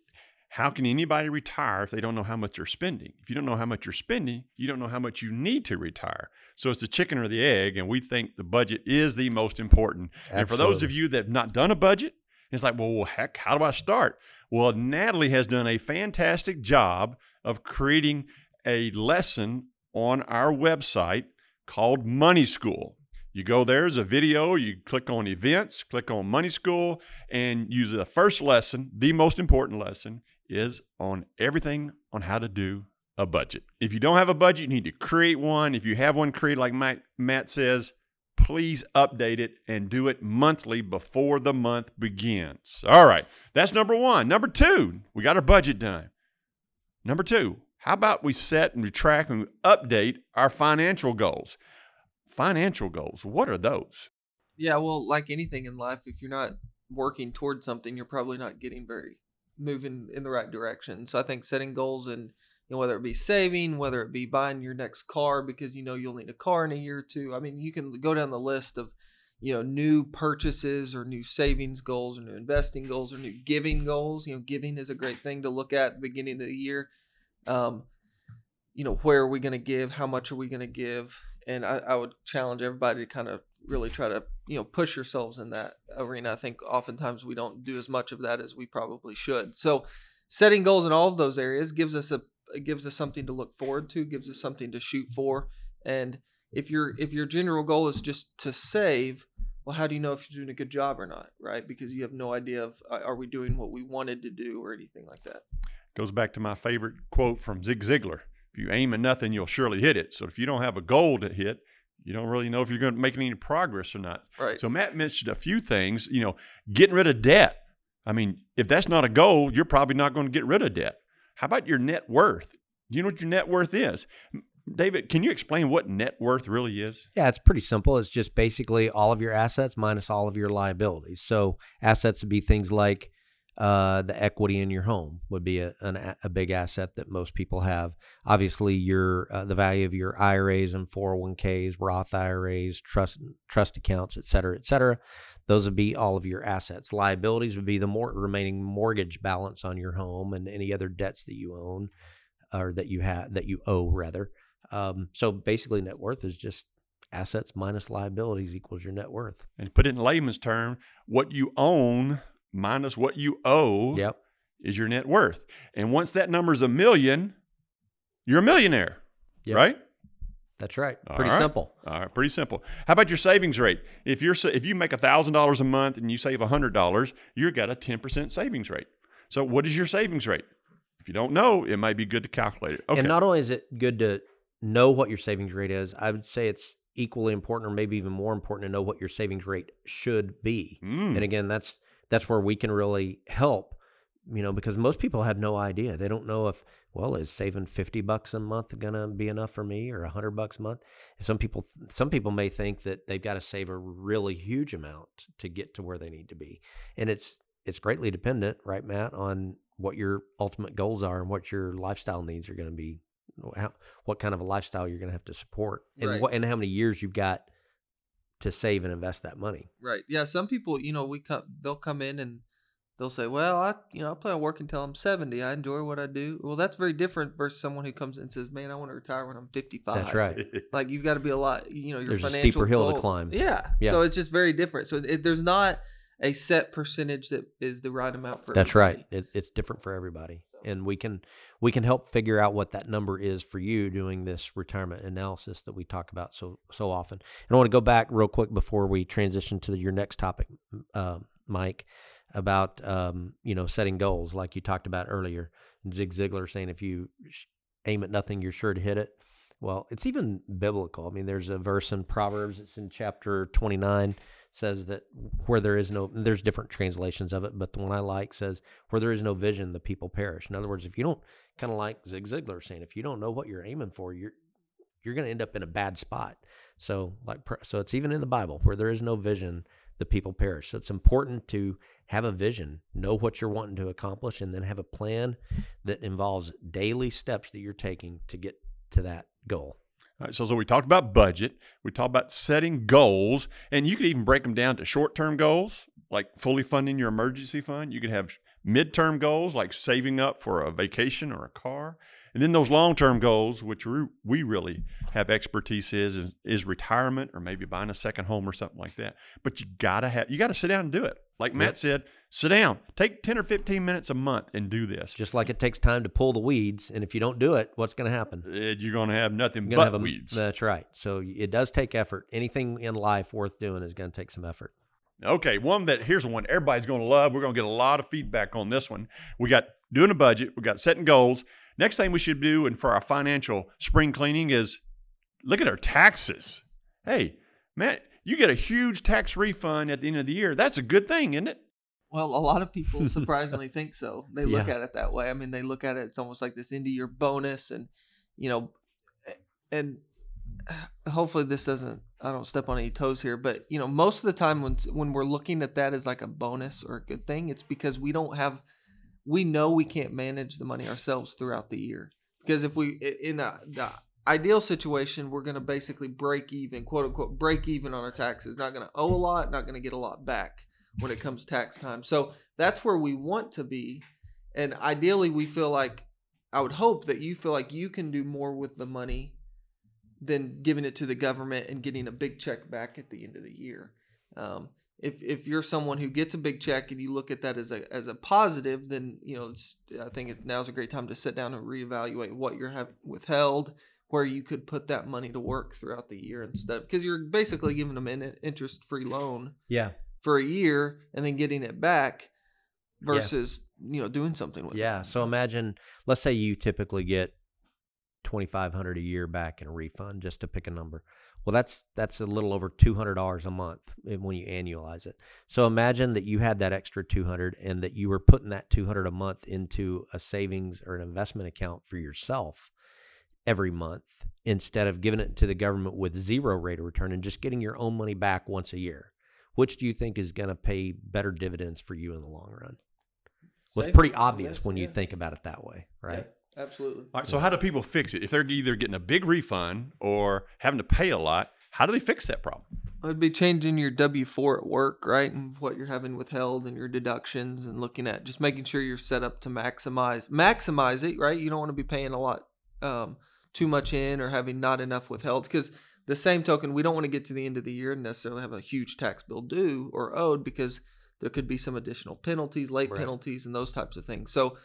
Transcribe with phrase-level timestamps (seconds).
[0.50, 3.14] how can anybody retire if they don't know how much they're spending?
[3.24, 5.66] If you don't know how much you're spending, you don't know how much you need
[5.66, 6.30] to retire.
[6.56, 9.60] So it's the chicken or the egg, and we think the budget is the most
[9.60, 10.12] important.
[10.14, 10.40] Absolutely.
[10.40, 12.14] And for those of you that have not done a budget,
[12.54, 14.18] it's like, well, heck, how do I start?
[14.52, 18.26] Well, Natalie has done a fantastic job of creating
[18.66, 21.26] a lesson on our website
[21.66, 22.98] called Money School.
[23.32, 27.02] You go there, there's a video, you click on events, click on Money School,
[27.32, 32.48] and use the first lesson, the most important lesson, is on everything on how to
[32.48, 32.86] do
[33.18, 33.64] a budget.
[33.80, 35.74] If you don't have a budget, you need to create one.
[35.74, 37.94] If you have one created, like Matt says,
[38.36, 42.84] please update it and do it monthly before the month begins.
[42.88, 44.28] All right, that's number one.
[44.28, 46.10] Number two, we got our budget done.
[47.06, 51.58] Number two, how about we set and track and update our financial goals?
[52.26, 54.10] Financial goals, what are those?
[54.56, 56.52] Yeah, well, like anything in life, if you're not
[56.90, 59.18] working towards something, you're probably not getting very
[59.58, 61.06] moving in the right direction.
[61.06, 62.32] So I think setting goals and
[62.70, 65.84] you know, whether it be saving, whether it be buying your next car because you
[65.84, 67.34] know you'll need a car in a year or two.
[67.36, 68.90] I mean, you can go down the list of
[69.40, 73.84] you know new purchases or new savings goals or new investing goals or new giving
[73.84, 74.26] goals.
[74.26, 76.54] You know, giving is a great thing to look at, at the beginning of the
[76.54, 76.90] year.
[77.46, 77.84] Um,
[78.74, 79.92] you know, where are we going to give?
[79.92, 81.22] How much are we going to give?
[81.46, 84.96] And I, I would challenge everybody to kind of really try to you know push
[84.96, 86.32] yourselves in that arena.
[86.32, 89.56] I think oftentimes we don't do as much of that as we probably should.
[89.56, 89.86] So
[90.28, 92.22] setting goals in all of those areas gives us a
[92.62, 95.50] gives us something to look forward to, gives us something to shoot for.
[95.86, 96.20] And
[96.52, 99.26] if your if your general goal is just to save,
[99.66, 101.68] well, how do you know if you're doing a good job or not, right?
[101.68, 104.62] Because you have no idea of uh, are we doing what we wanted to do
[104.64, 105.42] or anything like that.
[105.96, 108.22] Goes back to my favorite quote from Zig Ziglar:
[108.54, 110.82] "If you aim at nothing, you'll surely hit it." So if you don't have a
[110.82, 111.60] goal to hit,
[112.04, 114.24] you don't really know if you're going to make any progress or not.
[114.40, 114.60] Right.
[114.60, 116.08] So Matt mentioned a few things.
[116.12, 116.36] You know,
[116.72, 117.58] getting rid of debt.
[118.06, 120.74] I mean, if that's not a goal, you're probably not going to get rid of
[120.74, 120.96] debt.
[121.36, 122.52] How about your net worth?
[122.92, 124.06] Do you know what your net worth is?
[124.74, 127.08] David, can you explain what net worth really is?
[127.16, 127.98] Yeah, it's pretty simple.
[127.98, 131.22] It's just basically all of your assets minus all of your liabilities.
[131.22, 133.10] So assets would be things like
[133.58, 137.36] uh, the equity in your home would be a, an, a big asset that most
[137.36, 137.92] people have.
[138.26, 144.18] Obviously, your uh, the value of your IRAs and 401ks, Roth IRAs, trust trust accounts,
[144.18, 144.98] et cetera, et cetera.
[145.48, 146.94] Those would be all of your assets.
[146.94, 151.24] Liabilities would be the more remaining mortgage balance on your home and any other debts
[151.26, 151.90] that you own
[152.54, 154.32] or that you have that you owe rather.
[154.72, 156.66] Um, so basically, net worth is just
[157.12, 159.46] assets minus liabilities equals your net worth.
[159.60, 162.22] And put it in layman's term, what you own
[162.54, 164.18] minus what you owe Yep.
[164.62, 165.42] is your net worth.
[165.74, 167.34] And once that number is a million,
[168.26, 168.98] you're a millionaire,
[169.46, 169.56] Yep.
[169.58, 169.78] right?
[170.60, 170.98] That's right.
[171.08, 171.38] All Pretty right.
[171.42, 171.74] simple.
[171.86, 172.64] All right, pretty simple.
[172.88, 173.82] How about your savings rate?
[174.06, 177.54] If you're if you make thousand dollars a month and you save hundred dollars, you've
[177.56, 178.88] got a ten percent savings rate.
[179.30, 180.46] So what is your savings rate?
[181.00, 182.86] If you don't know, it might be good to calculate it.
[182.88, 183.00] Okay.
[183.00, 184.22] And not only is it good to
[184.62, 188.14] know what your savings rate is, I would say it's equally important or maybe even
[188.14, 190.80] more important to know what your savings rate should be.
[190.82, 191.16] Mm.
[191.16, 191.80] And again, that's
[192.10, 193.76] that's where we can really help,
[194.32, 195.98] you know, because most people have no idea.
[195.98, 196.64] They don't know if
[196.94, 200.32] well, is saving 50 bucks a month going to be enough for me or 100
[200.32, 200.82] bucks a month?
[201.20, 205.28] Some people some people may think that they've got to save a really huge amount
[205.40, 206.62] to get to where they need to be.
[206.98, 211.52] And it's it's greatly dependent, right, Matt, on what your ultimate goals are and what
[211.52, 213.00] your lifestyle needs are going to be.
[213.56, 213.72] How,
[214.06, 216.22] what kind of a lifestyle you're going to have to support, and Right.
[216.22, 217.42] what and how many years you've got
[218.44, 219.70] to save and invest that money.
[219.82, 220.04] Right.
[220.08, 220.26] Yeah.
[220.26, 222.40] Some people, you know, we come, they'll come in and
[223.00, 225.42] they'll say, "Well, I, you know, I plan on working until I'm 70.
[225.42, 228.32] I enjoy what I do." Well, that's very different versus someone who comes in and
[228.32, 230.46] says, "Man, I want to retire when I'm 55." That's right.
[230.74, 233.00] Like you've got to be a lot, you know, your There's a steeper hill to
[233.00, 233.30] climb.
[233.32, 233.68] Yeah.
[233.80, 233.92] Yeah.
[233.92, 234.88] So it's just very different.
[234.88, 235.80] So it, there's not
[236.22, 238.54] a set percentage that is the right amount for.
[238.54, 238.98] That's everybody.
[238.98, 239.06] right.
[239.20, 241.22] It, it's different for everybody, and we can
[241.62, 245.62] we can help figure out what that number is for you doing this retirement analysis
[245.62, 247.20] that we talk about so so often.
[247.48, 250.48] And I want to go back real quick before we transition to your next topic,
[250.94, 251.86] uh, Mike,
[252.34, 255.52] about um, you know setting goals like you talked about earlier.
[255.92, 257.10] Zig Ziglar saying if you
[257.86, 259.10] aim at nothing, you're sure to hit it.
[259.60, 261.08] Well, it's even biblical.
[261.08, 262.60] I mean, there's a verse in Proverbs.
[262.60, 264.16] It's in chapter 29
[264.56, 265.04] says that
[265.46, 268.62] where there is no there's different translations of it but the one i like says
[268.90, 271.20] where there is no vision the people perish in other words if you don't
[271.58, 274.34] kind of like zig ziglar saying if you don't know what you're aiming for you're
[275.04, 276.38] you're going to end up in a bad spot
[276.78, 279.66] so like so it's even in the bible where there is no vision
[280.00, 280.72] the people perish.
[280.72, 284.64] So it's important to have a vision, know what you're wanting to accomplish, and then
[284.64, 285.38] have a plan
[285.86, 288.56] that involves daily steps that you're taking to get
[288.92, 289.78] to that goal.
[290.24, 294.06] Right, so, so we talked about budget, we talked about setting goals, and you could
[294.06, 297.94] even break them down to short term goals, like fully funding your emergency fund.
[297.94, 298.32] You could have
[298.66, 301.98] midterm goals, like saving up for a vacation or a car.
[302.34, 303.86] And then those long term goals, which
[304.24, 308.54] we really have expertise is, is, is retirement or maybe buying a second home or
[308.54, 309.18] something like that.
[309.44, 311.18] But you gotta have you gotta sit down and do it.
[311.38, 311.78] Like Matt yep.
[311.78, 312.04] said,
[312.34, 315.14] sit down, take ten or fifteen minutes a month and do this.
[315.14, 317.72] Just like it takes time to pull the weeds, and if you don't do it,
[317.76, 318.44] what's going to happen?
[318.48, 320.36] You're going to have nothing but have a, weeds.
[320.36, 320.86] That's right.
[320.94, 322.26] So it does take effort.
[322.34, 324.74] Anything in life worth doing is going to take some effort.
[325.24, 327.34] Okay, one that here's one everybody's going to love.
[327.34, 329.08] We're going to get a lot of feedback on this one.
[329.40, 331.46] We got doing a budget, we got setting goals.
[331.78, 334.80] Next thing we should do, and for our financial spring cleaning, is
[335.44, 336.64] look at our taxes.
[337.06, 337.38] Hey,
[337.76, 340.56] man, you get a huge tax refund at the end of the year.
[340.56, 341.60] That's a good thing, isn't it?
[342.14, 344.28] Well, a lot of people surprisingly think so.
[344.32, 344.76] They look yeah.
[344.76, 345.32] at it that way.
[345.32, 347.88] I mean, they look at it, it's almost like this of year bonus, and,
[348.38, 348.72] you know,
[349.72, 349.98] and
[350.70, 354.20] uh, hopefully this doesn't I don't step on any toes here, but you know, most
[354.20, 357.06] of the time when when we're looking at that as like a bonus or a
[357.06, 358.62] good thing, it's because we don't have
[359.26, 362.12] we know we can't manage the money ourselves throughout the year.
[362.42, 363.90] Because if we in a the
[364.28, 368.56] ideal situation, we're going to basically break even, quote unquote, break even on our taxes.
[368.56, 370.68] Not going to owe a lot, not going to get a lot back
[371.00, 372.04] when it comes tax time.
[372.04, 374.02] So that's where we want to be,
[374.56, 376.04] and ideally, we feel like
[376.52, 379.34] I would hope that you feel like you can do more with the money
[380.22, 383.36] than giving it to the government and getting a big check back at the end
[383.36, 383.92] of the year.
[384.38, 384.70] Um,
[385.00, 387.72] if if you're someone who gets a big check and you look at that as
[387.72, 389.54] a as a positive, then you know
[390.02, 393.74] I think now's a great time to sit down and reevaluate what you're have withheld,
[394.08, 397.74] where you could put that money to work throughout the year instead because you're basically
[397.74, 399.56] giving them an interest free loan.
[399.68, 399.90] Yeah.
[400.24, 402.30] For a year and then getting it back
[403.02, 403.96] versus yeah.
[403.96, 404.96] you know doing something with yeah.
[404.96, 404.98] it.
[404.98, 405.02] Yeah.
[405.04, 405.76] So imagine,
[406.08, 407.34] let's say you typically get
[408.24, 411.04] twenty five hundred a year back in a refund, just to pick a number.
[411.46, 415.06] Well, that's that's a little over two hundred dollars a month eh, when you annualize
[415.06, 415.16] it.
[415.48, 418.70] So imagine that you had that extra two hundred, and that you were putting that
[418.70, 422.72] two hundred a month into a savings or an investment account for yourself
[423.46, 427.24] every month instead of giving it to the government with zero rate of return and
[427.24, 429.12] just getting your own money back once a year.
[429.56, 432.56] Which do you think is going to pay better dividends for you in the long
[432.60, 432.78] run?
[433.76, 436.20] Well, it's pretty obvious when you think about it that way, right?
[436.20, 436.24] Yeah.
[436.56, 437.06] Absolutely.
[437.14, 437.30] All right.
[437.30, 438.24] So, how do people fix it?
[438.24, 441.92] If they're either getting a big refund or having to pay a lot, how do
[441.92, 442.66] they fix that problem?
[443.04, 445.32] I'd be changing your W 4 at work, right?
[445.32, 448.98] And what you're having withheld and your deductions and looking at just making sure you're
[448.98, 451.38] set up to maximize maximize it, right?
[451.38, 452.44] You don't want to be paying a lot
[452.82, 453.18] um,
[453.52, 455.72] too much in or having not enough withheld because
[456.06, 458.04] the same token, we don't want to get to the end of the year and
[458.04, 460.82] necessarily have a huge tax bill due or owed because
[461.22, 463.00] there could be some additional penalties, late right.
[463.00, 464.32] penalties, and those types of things.
[464.32, 464.58] So,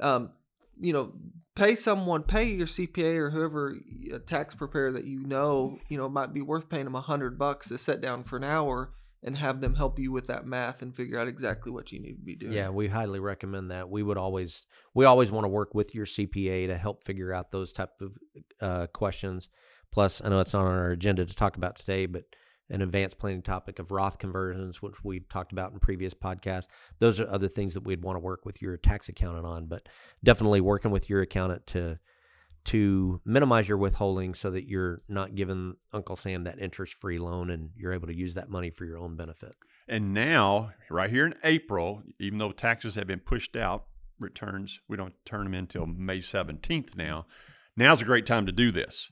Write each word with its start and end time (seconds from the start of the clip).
um, 0.00 0.30
you 0.80 0.92
know, 0.92 1.12
pay 1.54 1.74
someone, 1.74 2.22
pay 2.22 2.44
your 2.44 2.66
CPA 2.66 3.16
or 3.16 3.30
whoever 3.30 3.76
a 4.12 4.18
tax 4.18 4.54
preparer 4.54 4.92
that 4.92 5.04
you 5.04 5.20
know, 5.20 5.78
you 5.88 5.98
know, 5.98 6.06
it 6.06 6.12
might 6.12 6.32
be 6.32 6.40
worth 6.40 6.68
paying 6.68 6.84
them 6.84 6.94
a 6.94 7.00
hundred 7.00 7.38
bucks 7.38 7.68
to 7.68 7.78
sit 7.78 8.00
down 8.00 8.22
for 8.22 8.36
an 8.36 8.44
hour 8.44 8.94
and 9.22 9.36
have 9.36 9.60
them 9.60 9.74
help 9.74 9.98
you 9.98 10.12
with 10.12 10.28
that 10.28 10.46
math 10.46 10.80
and 10.80 10.94
figure 10.94 11.18
out 11.18 11.26
exactly 11.26 11.72
what 11.72 11.90
you 11.90 12.00
need 12.00 12.14
to 12.14 12.22
be 12.22 12.36
doing. 12.36 12.52
Yeah, 12.52 12.70
we 12.70 12.86
highly 12.86 13.18
recommend 13.18 13.72
that. 13.72 13.90
We 13.90 14.02
would 14.02 14.16
always, 14.16 14.66
we 14.94 15.04
always 15.04 15.32
want 15.32 15.44
to 15.44 15.48
work 15.48 15.74
with 15.74 15.94
your 15.94 16.06
CPA 16.06 16.68
to 16.68 16.78
help 16.78 17.04
figure 17.04 17.32
out 17.32 17.50
those 17.50 17.72
type 17.72 18.00
of 18.00 18.12
uh, 18.60 18.86
questions. 18.86 19.48
Plus, 19.90 20.22
I 20.24 20.28
know 20.28 20.40
it's 20.40 20.52
not 20.52 20.66
on 20.66 20.72
our 20.72 20.90
agenda 20.90 21.24
to 21.24 21.34
talk 21.34 21.56
about 21.56 21.76
today, 21.76 22.06
but 22.06 22.24
an 22.70 22.82
advanced 22.82 23.18
planning 23.18 23.42
topic 23.42 23.78
of 23.78 23.90
Roth 23.90 24.18
conversions, 24.18 24.82
which 24.82 25.02
we've 25.02 25.28
talked 25.28 25.52
about 25.52 25.72
in 25.72 25.78
previous 25.78 26.14
podcasts. 26.14 26.66
Those 26.98 27.18
are 27.18 27.28
other 27.28 27.48
things 27.48 27.74
that 27.74 27.84
we'd 27.84 28.02
want 28.02 28.16
to 28.16 28.20
work 28.20 28.44
with 28.44 28.60
your 28.60 28.76
tax 28.76 29.08
accountant 29.08 29.46
on, 29.46 29.66
but 29.66 29.88
definitely 30.22 30.60
working 30.60 30.90
with 30.90 31.08
your 31.08 31.22
accountant 31.22 31.66
to 31.68 31.98
to 32.64 33.18
minimize 33.24 33.66
your 33.66 33.78
withholding 33.78 34.34
so 34.34 34.50
that 34.50 34.68
you're 34.68 34.98
not 35.08 35.34
giving 35.34 35.74
Uncle 35.94 36.16
Sam 36.16 36.44
that 36.44 36.58
interest 36.58 36.94
free 37.00 37.16
loan 37.16 37.48
and 37.48 37.70
you're 37.74 37.94
able 37.94 38.08
to 38.08 38.14
use 38.14 38.34
that 38.34 38.50
money 38.50 38.68
for 38.68 38.84
your 38.84 38.98
own 38.98 39.16
benefit. 39.16 39.54
And 39.88 40.12
now, 40.12 40.72
right 40.90 41.08
here 41.08 41.24
in 41.24 41.34
April, 41.44 42.02
even 42.18 42.38
though 42.38 42.52
taxes 42.52 42.94
have 42.96 43.06
been 43.06 43.20
pushed 43.20 43.56
out, 43.56 43.86
returns, 44.18 44.80
we 44.86 44.98
don't 44.98 45.14
turn 45.24 45.44
them 45.44 45.54
in 45.54 45.60
until 45.60 45.86
May 45.86 46.18
17th 46.18 46.94
now. 46.94 47.24
Now's 47.74 48.02
a 48.02 48.04
great 48.04 48.26
time 48.26 48.44
to 48.44 48.52
do 48.52 48.70
this 48.70 49.10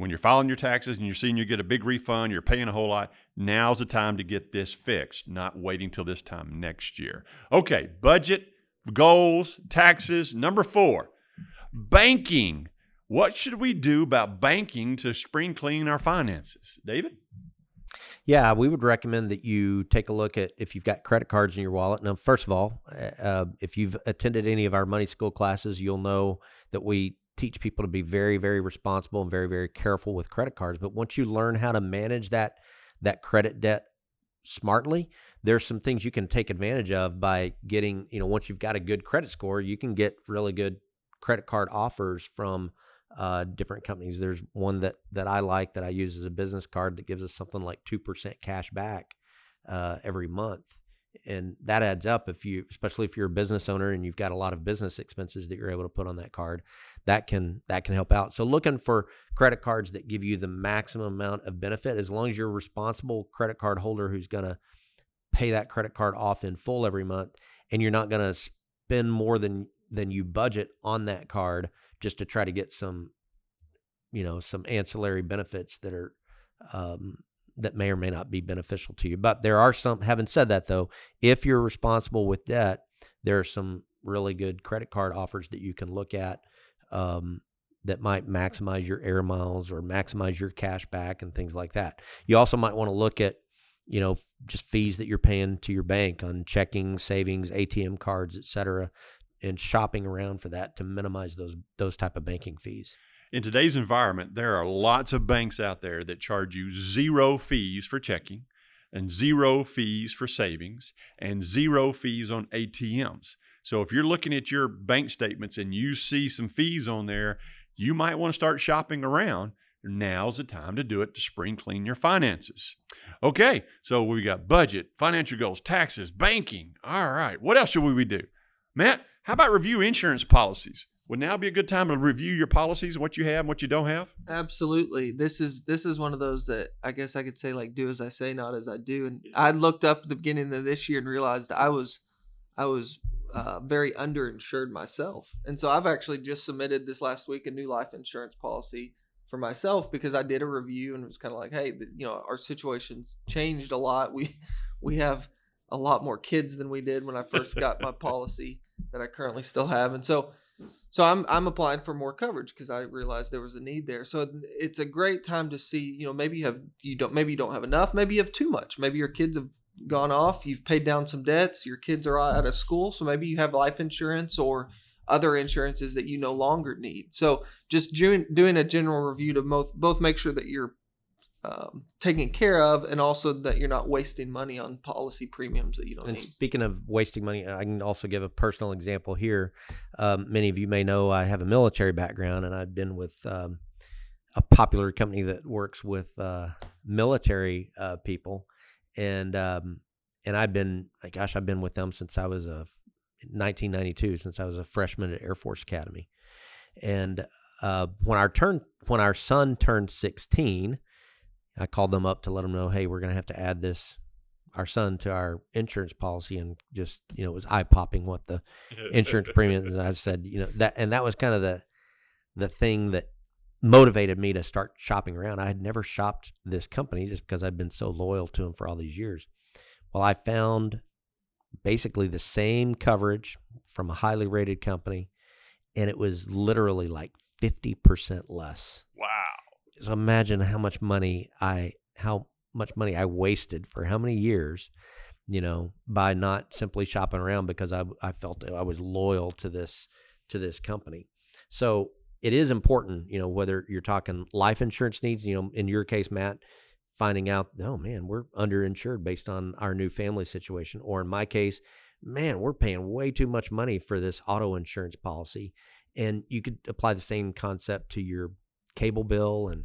when 0.00 0.08
you're 0.08 0.18
filing 0.18 0.48
your 0.48 0.56
taxes 0.56 0.96
and 0.96 1.04
you're 1.04 1.14
seeing 1.14 1.36
you 1.36 1.44
get 1.44 1.60
a 1.60 1.64
big 1.64 1.84
refund, 1.84 2.32
you're 2.32 2.40
paying 2.40 2.68
a 2.68 2.72
whole 2.72 2.88
lot, 2.88 3.12
now's 3.36 3.78
the 3.78 3.84
time 3.84 4.16
to 4.16 4.24
get 4.24 4.50
this 4.50 4.72
fixed, 4.72 5.28
not 5.28 5.58
waiting 5.58 5.90
till 5.90 6.04
this 6.04 6.22
time 6.22 6.58
next 6.58 6.98
year. 6.98 7.22
Okay, 7.52 7.90
budget, 8.00 8.48
goals, 8.94 9.60
taxes. 9.68 10.34
Number 10.34 10.62
four, 10.62 11.10
banking. 11.70 12.68
What 13.08 13.36
should 13.36 13.60
we 13.60 13.74
do 13.74 14.02
about 14.02 14.40
banking 14.40 14.96
to 14.96 15.12
spring 15.12 15.52
clean 15.52 15.86
our 15.86 15.98
finances? 15.98 16.78
David? 16.86 17.18
Yeah, 18.24 18.54
we 18.54 18.68
would 18.68 18.82
recommend 18.82 19.30
that 19.30 19.44
you 19.44 19.84
take 19.84 20.08
a 20.08 20.14
look 20.14 20.38
at 20.38 20.52
if 20.56 20.74
you've 20.74 20.84
got 20.84 21.04
credit 21.04 21.28
cards 21.28 21.56
in 21.56 21.62
your 21.62 21.72
wallet. 21.72 22.02
Now, 22.02 22.14
first 22.14 22.46
of 22.46 22.52
all, 22.52 22.80
uh, 23.22 23.46
if 23.60 23.76
you've 23.76 23.96
attended 24.06 24.46
any 24.46 24.64
of 24.64 24.72
our 24.72 24.86
money 24.86 25.06
school 25.06 25.30
classes, 25.30 25.78
you'll 25.78 25.98
know 25.98 26.38
that 26.70 26.84
we 26.84 27.16
teach 27.40 27.58
people 27.58 27.82
to 27.82 27.88
be 27.88 28.02
very, 28.02 28.36
very 28.36 28.60
responsible 28.60 29.22
and 29.22 29.30
very, 29.30 29.48
very 29.48 29.68
careful 29.68 30.14
with 30.14 30.28
credit 30.28 30.54
cards. 30.54 30.78
But 30.78 30.92
once 30.92 31.16
you 31.16 31.24
learn 31.24 31.54
how 31.54 31.72
to 31.72 31.80
manage 31.80 32.30
that 32.30 32.58
that 33.00 33.22
credit 33.22 33.60
debt 33.60 33.84
smartly, 34.44 35.08
there's 35.42 35.64
some 35.66 35.80
things 35.80 36.04
you 36.04 36.10
can 36.10 36.28
take 36.28 36.50
advantage 36.50 36.92
of 36.92 37.18
by 37.18 37.54
getting, 37.66 38.06
you 38.10 38.20
know, 38.20 38.26
once 38.26 38.48
you've 38.50 38.58
got 38.58 38.76
a 38.76 38.80
good 38.80 39.04
credit 39.04 39.30
score, 39.30 39.60
you 39.60 39.78
can 39.78 39.94
get 39.94 40.16
really 40.28 40.52
good 40.52 40.76
credit 41.20 41.46
card 41.46 41.68
offers 41.72 42.28
from 42.34 42.72
uh, 43.16 43.44
different 43.44 43.84
companies. 43.84 44.20
There's 44.20 44.42
one 44.52 44.80
that 44.80 44.96
that 45.12 45.26
I 45.26 45.40
like 45.40 45.72
that 45.74 45.84
I 45.84 45.88
use 45.88 46.18
as 46.18 46.24
a 46.24 46.30
business 46.30 46.66
card 46.66 46.98
that 46.98 47.06
gives 47.06 47.24
us 47.24 47.32
something 47.32 47.62
like 47.62 47.82
two 47.86 47.98
percent 47.98 48.36
cash 48.42 48.70
back 48.70 49.14
uh, 49.66 49.96
every 50.04 50.28
month 50.28 50.76
and 51.26 51.56
that 51.64 51.82
adds 51.82 52.06
up 52.06 52.28
if 52.28 52.44
you 52.44 52.64
especially 52.70 53.04
if 53.04 53.16
you're 53.16 53.26
a 53.26 53.30
business 53.30 53.68
owner 53.68 53.90
and 53.90 54.04
you've 54.04 54.16
got 54.16 54.32
a 54.32 54.36
lot 54.36 54.52
of 54.52 54.64
business 54.64 54.98
expenses 54.98 55.48
that 55.48 55.58
you're 55.58 55.70
able 55.70 55.82
to 55.82 55.88
put 55.88 56.06
on 56.06 56.16
that 56.16 56.32
card 56.32 56.62
that 57.10 57.26
can 57.26 57.60
that 57.68 57.84
can 57.84 57.94
help 57.94 58.12
out 58.12 58.32
so 58.32 58.44
looking 58.44 58.78
for 58.78 59.08
credit 59.34 59.60
cards 59.60 59.92
that 59.92 60.08
give 60.08 60.24
you 60.24 60.36
the 60.36 60.48
maximum 60.48 61.14
amount 61.14 61.42
of 61.42 61.60
benefit 61.60 61.96
as 61.98 62.10
long 62.10 62.30
as 62.30 62.38
you're 62.38 62.48
a 62.48 62.52
responsible 62.52 63.28
credit 63.32 63.58
card 63.58 63.80
holder 63.80 64.08
who's 64.08 64.26
going 64.26 64.44
to 64.44 64.56
pay 65.32 65.50
that 65.52 65.68
credit 65.68 65.94
card 65.94 66.14
off 66.16 66.44
in 66.44 66.56
full 66.56 66.86
every 66.86 67.04
month, 67.04 67.34
and 67.70 67.80
you're 67.80 67.90
not 67.90 68.08
going 68.10 68.26
to 68.26 68.34
spend 68.34 69.12
more 69.12 69.38
than 69.38 69.68
than 69.90 70.10
you 70.10 70.24
budget 70.24 70.68
on 70.84 71.06
that 71.06 71.28
card 71.28 71.70
just 72.00 72.18
to 72.18 72.24
try 72.24 72.44
to 72.44 72.52
get 72.52 72.72
some, 72.72 73.10
you 74.12 74.22
know, 74.22 74.40
some 74.40 74.64
ancillary 74.68 75.22
benefits 75.22 75.78
that 75.78 75.92
are 75.92 76.14
um, 76.72 77.18
that 77.56 77.74
may 77.74 77.90
or 77.90 77.96
may 77.96 78.10
not 78.10 78.30
be 78.30 78.40
beneficial 78.40 78.94
to 78.94 79.08
you. 79.08 79.16
But 79.16 79.42
there 79.42 79.58
are 79.58 79.72
some. 79.72 80.02
Having 80.02 80.28
said 80.28 80.48
that, 80.48 80.66
though, 80.66 80.90
if 81.20 81.44
you're 81.44 81.60
responsible 81.60 82.26
with 82.26 82.44
debt, 82.44 82.80
there 83.22 83.38
are 83.38 83.44
some 83.44 83.82
really 84.02 84.34
good 84.34 84.62
credit 84.62 84.90
card 84.90 85.12
offers 85.12 85.48
that 85.48 85.60
you 85.60 85.74
can 85.74 85.92
look 85.92 86.14
at 86.14 86.40
um, 86.92 87.40
that 87.84 88.00
might 88.00 88.28
maximize 88.28 88.86
your 88.86 89.00
air 89.00 89.22
miles 89.22 89.72
or 89.72 89.82
maximize 89.82 90.38
your 90.38 90.50
cash 90.50 90.86
back 90.86 91.22
and 91.22 91.34
things 91.34 91.54
like 91.54 91.72
that. 91.72 92.00
You 92.26 92.36
also 92.36 92.56
might 92.56 92.74
want 92.74 92.88
to 92.88 92.94
look 92.94 93.20
at, 93.20 93.36
you 93.86 94.00
know, 94.00 94.16
just 94.46 94.64
fees 94.66 94.98
that 94.98 95.06
you're 95.06 95.18
paying 95.18 95.58
to 95.58 95.72
your 95.72 95.82
bank 95.82 96.22
on 96.22 96.44
checking, 96.44 96.98
savings, 96.98 97.50
ATM 97.50 97.98
cards, 97.98 98.36
et 98.36 98.44
cetera, 98.44 98.90
and 99.42 99.58
shopping 99.58 100.06
around 100.06 100.40
for 100.42 100.50
that 100.50 100.76
to 100.76 100.84
minimize 100.84 101.36
those 101.36 101.56
those 101.78 101.96
type 101.96 102.16
of 102.16 102.24
banking 102.24 102.56
fees. 102.56 102.94
In 103.32 103.42
today's 103.42 103.76
environment, 103.76 104.34
there 104.34 104.56
are 104.56 104.66
lots 104.66 105.12
of 105.12 105.26
banks 105.26 105.60
out 105.60 105.82
there 105.82 106.02
that 106.02 106.20
charge 106.20 106.54
you 106.54 106.72
zero 106.72 107.38
fees 107.38 107.86
for 107.86 108.00
checking 108.00 108.44
and 108.92 109.10
zero 109.10 109.62
fees 109.62 110.12
for 110.12 110.26
savings 110.26 110.92
and 111.18 111.42
zero 111.42 111.92
fees 111.92 112.30
on 112.30 112.46
ATMs. 112.46 113.36
So 113.62 113.82
if 113.82 113.92
you're 113.92 114.04
looking 114.04 114.34
at 114.34 114.50
your 114.50 114.68
bank 114.68 115.10
statements 115.10 115.58
and 115.58 115.74
you 115.74 115.94
see 115.94 116.28
some 116.28 116.48
fees 116.48 116.88
on 116.88 117.06
there, 117.06 117.38
you 117.76 117.94
might 117.94 118.18
want 118.18 118.32
to 118.32 118.36
start 118.36 118.60
shopping 118.60 119.04
around. 119.04 119.52
Now's 119.82 120.36
the 120.36 120.44
time 120.44 120.76
to 120.76 120.84
do 120.84 121.00
it 121.00 121.14
to 121.14 121.20
spring 121.20 121.56
clean 121.56 121.86
your 121.86 121.94
finances. 121.94 122.76
Okay, 123.22 123.64
so 123.82 124.02
we 124.02 124.22
got 124.22 124.46
budget, 124.46 124.90
financial 124.94 125.38
goals, 125.38 125.60
taxes, 125.60 126.10
banking. 126.10 126.74
All 126.84 127.12
right, 127.12 127.40
what 127.40 127.56
else 127.56 127.70
should 127.70 127.82
we 127.82 128.04
do? 128.04 128.20
Matt, 128.74 129.04
how 129.22 129.32
about 129.32 129.52
review 129.52 129.80
insurance 129.80 130.24
policies? 130.24 130.86
Would 131.08 131.18
now 131.18 131.36
be 131.36 131.48
a 131.48 131.50
good 131.50 131.66
time 131.66 131.88
to 131.88 131.98
review 131.98 132.32
your 132.32 132.46
policies, 132.46 132.96
what 132.96 133.16
you 133.16 133.24
have 133.24 133.40
and 133.40 133.48
what 133.48 133.62
you 133.62 133.68
don't 133.68 133.88
have? 133.88 134.14
Absolutely. 134.28 135.10
This 135.10 135.40
is 135.40 135.64
this 135.64 135.84
is 135.84 135.98
one 135.98 136.12
of 136.12 136.20
those 136.20 136.46
that 136.46 136.68
I 136.84 136.92
guess 136.92 137.16
I 137.16 137.24
could 137.24 137.36
say 137.36 137.52
like 137.52 137.74
do 137.74 137.88
as 137.88 138.00
I 138.00 138.10
say, 138.10 138.32
not 138.32 138.54
as 138.54 138.68
I 138.68 138.76
do. 138.76 139.06
And 139.06 139.26
I 139.34 139.50
looked 139.50 139.82
up 139.82 140.02
at 140.04 140.08
the 140.08 140.14
beginning 140.14 140.54
of 140.54 140.64
this 140.64 140.88
year 140.88 141.00
and 141.00 141.08
realized 141.08 141.50
I 141.50 141.68
was 141.68 141.98
I 142.56 142.66
was 142.66 143.00
uh, 143.34 143.60
very 143.60 143.92
underinsured 143.92 144.70
myself. 144.70 145.34
And 145.46 145.58
so 145.58 145.70
I've 145.70 145.86
actually 145.86 146.18
just 146.18 146.44
submitted 146.44 146.86
this 146.86 147.00
last 147.00 147.28
week 147.28 147.46
a 147.46 147.50
new 147.50 147.68
life 147.68 147.94
insurance 147.94 148.34
policy 148.34 148.94
for 149.26 149.38
myself 149.38 149.92
because 149.92 150.14
I 150.14 150.22
did 150.22 150.42
a 150.42 150.46
review 150.46 150.94
and 150.94 151.04
it 151.04 151.06
was 151.06 151.18
kind 151.18 151.32
of 151.32 151.40
like, 151.40 151.52
hey, 151.52 151.70
the, 151.70 151.86
you 151.96 152.06
know, 152.06 152.22
our 152.28 152.36
situation's 152.36 153.18
changed 153.28 153.72
a 153.72 153.76
lot. 153.76 154.12
We 154.12 154.36
we 154.80 154.96
have 154.96 155.28
a 155.70 155.76
lot 155.76 156.04
more 156.04 156.18
kids 156.18 156.56
than 156.56 156.68
we 156.68 156.80
did 156.80 157.04
when 157.04 157.16
I 157.16 157.22
first 157.22 157.56
got 157.56 157.80
my 157.80 157.92
policy 158.00 158.60
that 158.92 159.00
I 159.00 159.06
currently 159.06 159.42
still 159.42 159.68
have. 159.68 159.94
And 159.94 160.04
so 160.04 160.32
so 160.90 161.04
I'm 161.04 161.24
I'm 161.28 161.46
applying 161.46 161.80
for 161.80 161.94
more 161.94 162.12
coverage 162.12 162.52
because 162.52 162.70
I 162.70 162.80
realized 162.80 163.32
there 163.32 163.40
was 163.40 163.54
a 163.54 163.62
need 163.62 163.86
there. 163.86 164.04
So 164.04 164.28
it's 164.42 164.80
a 164.80 164.84
great 164.84 165.24
time 165.24 165.48
to 165.50 165.58
see, 165.58 165.94
you 165.96 166.06
know, 166.06 166.12
maybe 166.12 166.38
you 166.38 166.46
have 166.46 166.60
you 166.82 166.96
don't 166.96 167.14
maybe 167.14 167.32
you 167.32 167.38
don't 167.38 167.54
have 167.54 167.64
enough, 167.64 167.94
maybe 167.94 168.16
you 168.16 168.20
have 168.20 168.32
too 168.32 168.50
much. 168.50 168.78
Maybe 168.78 168.98
your 168.98 169.08
kids 169.08 169.36
have 169.36 169.50
gone 169.86 170.12
off, 170.12 170.46
you've 170.46 170.64
paid 170.64 170.84
down 170.84 171.06
some 171.06 171.22
debts, 171.22 171.66
your 171.66 171.76
kids 171.76 172.06
are 172.06 172.18
out 172.18 172.46
of 172.46 172.54
school, 172.54 172.92
so 172.92 173.04
maybe 173.04 173.26
you 173.26 173.36
have 173.38 173.54
life 173.54 173.80
insurance 173.80 174.38
or 174.38 174.68
other 175.08 175.36
insurances 175.36 175.94
that 175.94 176.06
you 176.06 176.18
no 176.18 176.32
longer 176.32 176.76
need. 176.76 177.08
So 177.10 177.44
just 177.68 177.92
doing 177.92 178.26
doing 178.32 178.56
a 178.56 178.64
general 178.64 179.02
review 179.02 179.32
to 179.34 179.42
both 179.42 179.74
both 179.74 180.00
make 180.00 180.18
sure 180.18 180.32
that 180.32 180.46
you're 180.46 180.74
um, 181.42 181.84
taken 182.00 182.30
care 182.30 182.60
of, 182.60 182.84
and 182.84 183.00
also 183.00 183.32
that 183.32 183.56
you're 183.56 183.68
not 183.68 183.88
wasting 183.88 184.30
money 184.30 184.58
on 184.58 184.76
policy 184.76 185.26
premiums 185.26 185.78
that 185.78 185.88
you 185.88 185.96
don't 185.96 186.06
and 186.06 186.16
need. 186.16 186.22
speaking 186.22 186.60
of 186.60 186.82
wasting 186.86 187.24
money, 187.24 187.48
I 187.48 187.64
can 187.64 187.80
also 187.80 188.08
give 188.08 188.22
a 188.22 188.28
personal 188.28 188.72
example 188.72 189.14
here. 189.14 189.52
Um, 189.98 190.26
many 190.28 190.50
of 190.50 190.58
you 190.58 190.68
may 190.68 190.84
know 190.84 191.10
I 191.10 191.24
have 191.24 191.40
a 191.40 191.46
military 191.46 191.92
background, 191.92 192.44
and 192.44 192.54
I've 192.54 192.74
been 192.74 192.94
with 192.94 193.14
um, 193.24 193.58
a 194.36 194.42
popular 194.42 194.92
company 194.92 195.22
that 195.22 195.46
works 195.46 195.82
with 195.82 196.12
uh, 196.18 196.48
military 196.84 197.72
uh, 197.78 197.96
people, 197.96 198.46
and 198.96 199.34
um, 199.36 199.80
and 200.24 200.36
I've 200.36 200.52
been, 200.52 200.86
gosh, 201.12 201.36
I've 201.36 201.46
been 201.46 201.60
with 201.60 201.74
them 201.74 201.92
since 201.92 202.18
I 202.18 202.26
was 202.26 202.46
a 202.46 202.66
1992, 203.30 204.16
since 204.18 204.40
I 204.40 204.44
was 204.44 204.58
a 204.58 204.64
freshman 204.64 205.12
at 205.12 205.22
Air 205.22 205.34
Force 205.34 205.62
Academy, 205.62 206.08
and 206.82 207.24
uh, 207.62 207.88
when 208.02 208.18
our 208.18 208.28
turn 208.28 208.62
when 208.86 209.00
our 209.00 209.14
son 209.14 209.56
turned 209.56 209.90
16 209.90 210.78
I 211.58 211.66
called 211.66 211.90
them 211.90 212.06
up 212.06 212.22
to 212.22 212.30
let 212.30 212.42
them 212.42 212.52
know, 212.52 212.70
hey, 212.70 212.86
we're 212.86 213.00
going 213.00 213.10
to 213.10 213.16
have 213.16 213.26
to 213.26 213.38
add 213.38 213.60
this 213.60 213.98
our 214.56 214.66
son 214.66 214.98
to 214.98 215.12
our 215.12 215.40
insurance 215.54 215.92
policy, 215.92 216.36
and 216.36 216.56
just 216.72 217.02
you 217.14 217.22
know 217.22 217.30
it 217.30 217.34
was 217.34 217.46
eye 217.46 217.62
popping 217.62 218.04
what 218.04 218.26
the 218.26 218.42
insurance 218.92 219.28
premium 219.32 219.66
is. 219.66 219.74
And 219.74 219.86
I 219.86 219.92
said, 219.92 220.22
you 220.24 220.40
know 220.40 220.48
that, 220.56 220.74
and 220.76 220.92
that 220.92 221.04
was 221.04 221.14
kind 221.14 221.34
of 221.34 221.42
the 221.42 221.62
the 222.34 222.48
thing 222.48 222.90
that 222.92 223.04
motivated 223.62 224.18
me 224.18 224.32
to 224.32 224.42
start 224.42 224.72
shopping 224.76 225.16
around. 225.16 225.40
I 225.40 225.46
had 225.46 225.60
never 225.60 225.82
shopped 225.82 226.32
this 226.44 226.66
company 226.66 227.08
just 227.08 227.26
because 227.26 227.42
I'd 227.42 227.56
been 227.56 227.70
so 227.70 227.90
loyal 227.90 228.26
to 228.28 228.42
them 228.42 228.52
for 228.52 228.66
all 228.66 228.76
these 228.76 228.96
years. 228.96 229.26
Well, 229.92 230.02
I 230.02 230.14
found 230.14 230.80
basically 231.62 232.08
the 232.08 232.18
same 232.18 232.74
coverage 232.74 233.36
from 233.66 233.90
a 233.90 233.94
highly 233.94 234.26
rated 234.26 234.60
company, 234.60 235.10
and 235.76 235.90
it 235.90 235.98
was 235.98 236.30
literally 236.30 236.88
like 236.88 237.12
fifty 237.38 237.74
percent 237.74 238.30
less. 238.30 238.84
Wow. 238.96 239.08
So 239.80 239.92
imagine 239.92 240.40
how 240.40 240.58
much 240.58 240.80
money 240.80 241.30
I 241.40 241.72
how 241.96 242.26
much 242.54 242.76
money 242.76 242.96
I 242.96 243.04
wasted 243.04 243.66
for 243.66 243.84
how 243.84 243.98
many 243.98 244.14
years, 244.14 244.70
you 245.28 245.40
know, 245.40 245.72
by 245.86 246.14
not 246.14 246.54
simply 246.54 246.84
shopping 246.84 247.20
around 247.20 247.46
because 247.46 247.72
I 247.72 247.84
I 248.02 248.12
felt 248.12 248.44
I 248.48 248.62
was 248.62 248.80
loyal 248.80 249.30
to 249.32 249.48
this 249.48 249.88
to 250.28 250.38
this 250.38 250.60
company. 250.60 251.08
So 251.48 251.90
it 252.22 252.32
is 252.32 252.50
important, 252.50 253.10
you 253.10 253.18
know, 253.18 253.28
whether 253.28 253.64
you're 253.68 253.80
talking 253.80 254.26
life 254.32 254.60
insurance 254.60 255.02
needs, 255.02 255.24
you 255.24 255.34
know, 255.34 255.50
in 255.54 255.68
your 255.68 255.84
case, 255.84 256.10
Matt, 256.10 256.38
finding 256.94 257.28
out, 257.28 257.48
oh 257.62 257.76
man, 257.76 258.06
we're 258.06 258.24
underinsured 258.36 259.02
based 259.02 259.28
on 259.28 259.54
our 259.58 259.74
new 259.74 259.88
family 259.88 260.24
situation, 260.24 260.80
or 260.82 261.00
in 261.00 261.08
my 261.08 261.24
case, 261.24 261.60
man, 262.02 262.40
we're 262.40 262.52
paying 262.52 262.90
way 262.90 263.10
too 263.10 263.26
much 263.26 263.50
money 263.50 263.78
for 263.78 264.00
this 264.00 264.20
auto 264.26 264.54
insurance 264.54 264.96
policy. 264.96 265.52
And 265.96 266.22
you 266.28 266.40
could 266.42 266.58
apply 266.68 266.94
the 266.94 267.00
same 267.00 267.32
concept 267.32 267.90
to 267.92 268.00
your 268.00 268.30
cable 268.76 269.04
bill 269.04 269.48
and 269.48 269.64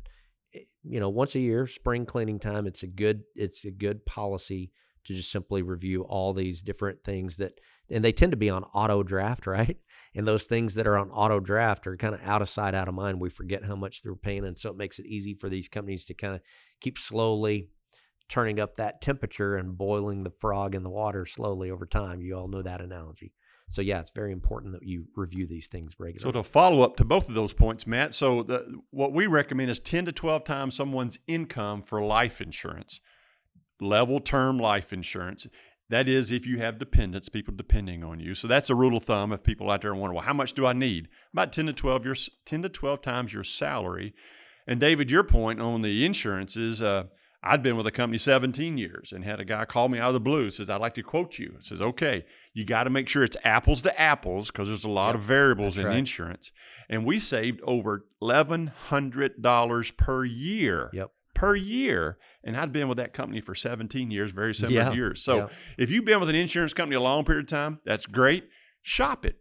eh, 0.53 0.59
you 0.83 0.99
know 0.99 1.09
once 1.09 1.35
a 1.35 1.39
year 1.39 1.67
spring 1.67 2.05
cleaning 2.05 2.39
time 2.39 2.65
it's 2.65 2.83
a 2.83 2.87
good 2.87 3.21
it's 3.35 3.65
a 3.65 3.71
good 3.71 4.05
policy 4.05 4.71
to 5.03 5.13
just 5.13 5.31
simply 5.31 5.61
review 5.61 6.03
all 6.03 6.33
these 6.33 6.61
different 6.61 7.03
things 7.03 7.37
that 7.37 7.53
and 7.89 8.03
they 8.03 8.11
tend 8.11 8.31
to 8.31 8.37
be 8.37 8.49
on 8.49 8.63
auto 8.73 9.03
draft 9.03 9.47
right 9.47 9.77
and 10.15 10.28
those 10.28 10.45
things 10.45 10.73
that 10.75 10.88
are 10.88 10.97
on 10.97 11.10
auto 11.10 11.39
draft 11.39 11.86
are 11.88 11.97
kind 11.97 12.15
of 12.15 12.21
out 12.23 12.41
of 12.41 12.49
sight 12.49 12.73
out 12.73 12.88
of 12.88 12.93
mind 12.93 13.19
we 13.19 13.30
forget 13.30 13.65
how 13.65 13.75
much 13.75 14.01
they're 14.01 14.15
paying 14.15 14.45
and 14.45 14.58
so 14.58 14.69
it 14.69 14.78
makes 14.78 14.99
it 14.99 15.06
easy 15.06 15.34
for 15.34 15.49
these 15.49 15.67
companies 15.67 16.04
to 16.06 16.13
kind 16.13 16.36
of 16.36 16.41
keep 16.82 16.97
slowly 16.97 17.69
turning 18.28 18.60
up 18.60 18.75
that 18.75 19.01
temperature 19.01 19.56
and 19.56 19.78
boiling 19.78 20.23
the 20.23 20.30
frog 20.30 20.73
in 20.73 20.84
the 20.84 20.89
water 20.89 21.25
slowly 21.25 21.69
over 21.69 21.86
time 21.86 22.21
you 22.21 22.36
all 22.36 22.47
know 22.47 22.62
that 22.62 22.82
analogy 22.82 23.34
so 23.69 23.82
yeah, 23.82 23.99
it's 23.99 24.12
very 24.12 24.32
important 24.32 24.73
that 24.73 24.84
you 24.84 25.06
review 25.15 25.47
these 25.47 25.67
things 25.67 25.95
regularly. 25.99 26.32
So 26.32 26.43
to 26.43 26.47
follow 26.47 26.84
up 26.84 26.97
to 26.97 27.06
both 27.06 27.28
of 27.28 27.36
those 27.36 27.54
points, 27.54 27.88
Matt, 27.88 28.13
so 28.13 28.43
the, 28.43 28.80
what 28.91 29.12
we 29.12 29.28
recommend 29.28 29.71
is 29.71 29.80
10 29.80 30.06
to 30.06 30.12
12 30.12 30.43
times 30.43 30.75
someone's 30.75 31.17
income 31.28 31.82
for 31.82 32.01
life 32.01 32.41
insurance, 32.41 32.99
level 33.82 34.19
term 34.19 34.60
life 34.60 34.93
insurance. 34.93 35.47
That 35.89 36.08
is 36.08 36.32
if 36.32 36.48
you 36.48 36.58
have 36.60 36.80
dependents, 36.80 37.30
people 37.30 37.54
depending 37.56 38.04
on 38.04 38.19
you. 38.19 38.34
So 38.34 38.48
that's 38.48 38.69
a 38.69 38.76
rule 38.76 38.98
of 38.98 39.04
thumb 39.04 39.32
if 39.32 39.43
people 39.43 39.69
out 39.69 39.82
there 39.82 39.93
wonder, 39.93 40.15
well, 40.15 40.24
how 40.24 40.34
much 40.34 40.54
do 40.54 40.65
I 40.65 40.74
need? 40.74 41.10
About 41.32 41.54
10 41.54 41.67
to 41.67 41.74
12 41.74 42.06
your 42.06 42.15
10 42.45 42.63
to 42.63 42.69
12 42.69 43.02
times 43.02 43.34
your 43.34 43.43
salary. 43.43 44.13
And 44.67 44.80
David, 44.80 45.12
your 45.12 45.24
point 45.24 45.62
on 45.62 45.84
the 45.84 46.04
insurance 46.04 46.56
is 46.56 46.82
uh, 46.82 47.04
I'd 47.43 47.62
been 47.62 47.78
with 47.78 47.86
a 47.86 47.91
company 47.91 48.17
17 48.17 48.80
years 48.80 49.12
and 49.12 49.24
had 49.24 49.39
a 49.39 49.45
guy 49.45 49.65
call 49.65 49.88
me 49.88 50.00
out 50.00 50.08
of 50.08 50.15
the 50.15 50.19
blue. 50.19 50.50
Says, 50.50 50.69
I'd 50.69 50.82
like 50.82 50.95
to 50.95 51.04
quote 51.04 51.38
you. 51.38 51.58
Says, 51.62 51.80
okay, 51.80 52.26
you 52.54 52.65
got 52.65 52.86
to 52.86 52.89
make 52.89 53.08
sure 53.08 53.24
it's 53.24 53.38
apples 53.43 53.82
to 53.82 54.02
apples 54.02 54.50
because 54.50 54.67
there's 54.67 54.84
a 54.84 54.89
lot 54.89 55.10
yep, 55.10 55.15
of 55.15 55.21
variables 55.21 55.78
in 55.78 55.86
right. 55.86 55.95
insurance. 55.95 56.52
And 56.89 57.06
we 57.06 57.19
saved 57.19 57.62
over 57.63 58.08
$1,100 58.24 59.98
per 59.98 60.26
year. 60.26 60.89
Yep. 60.93 61.12
Per 61.36 61.56
year. 61.56 62.17
And 62.43 62.58
I'd 62.58 62.74
been 62.74 62.88
with 62.88 62.98
that 62.98 63.13
company 63.13 63.41
for 63.41 63.54
17 63.54 64.10
years, 64.10 64.32
very 64.32 64.56
similar 64.56 64.76
yeah. 64.76 64.93
years. 64.93 65.24
So 65.24 65.38
yeah. 65.38 65.48
if 65.78 65.91
you've 65.91 66.06
been 66.06 66.19
with 66.19 66.30
an 66.30 66.36
insurance 66.36 66.74
company 66.74 66.95
a 66.95 67.02
long 67.02 67.26
period 67.26 67.43
of 67.43 67.50
time, 67.50 67.80
that's 67.86 68.08
great. 68.08 68.45
Shop 68.82 69.26
it. 69.26 69.36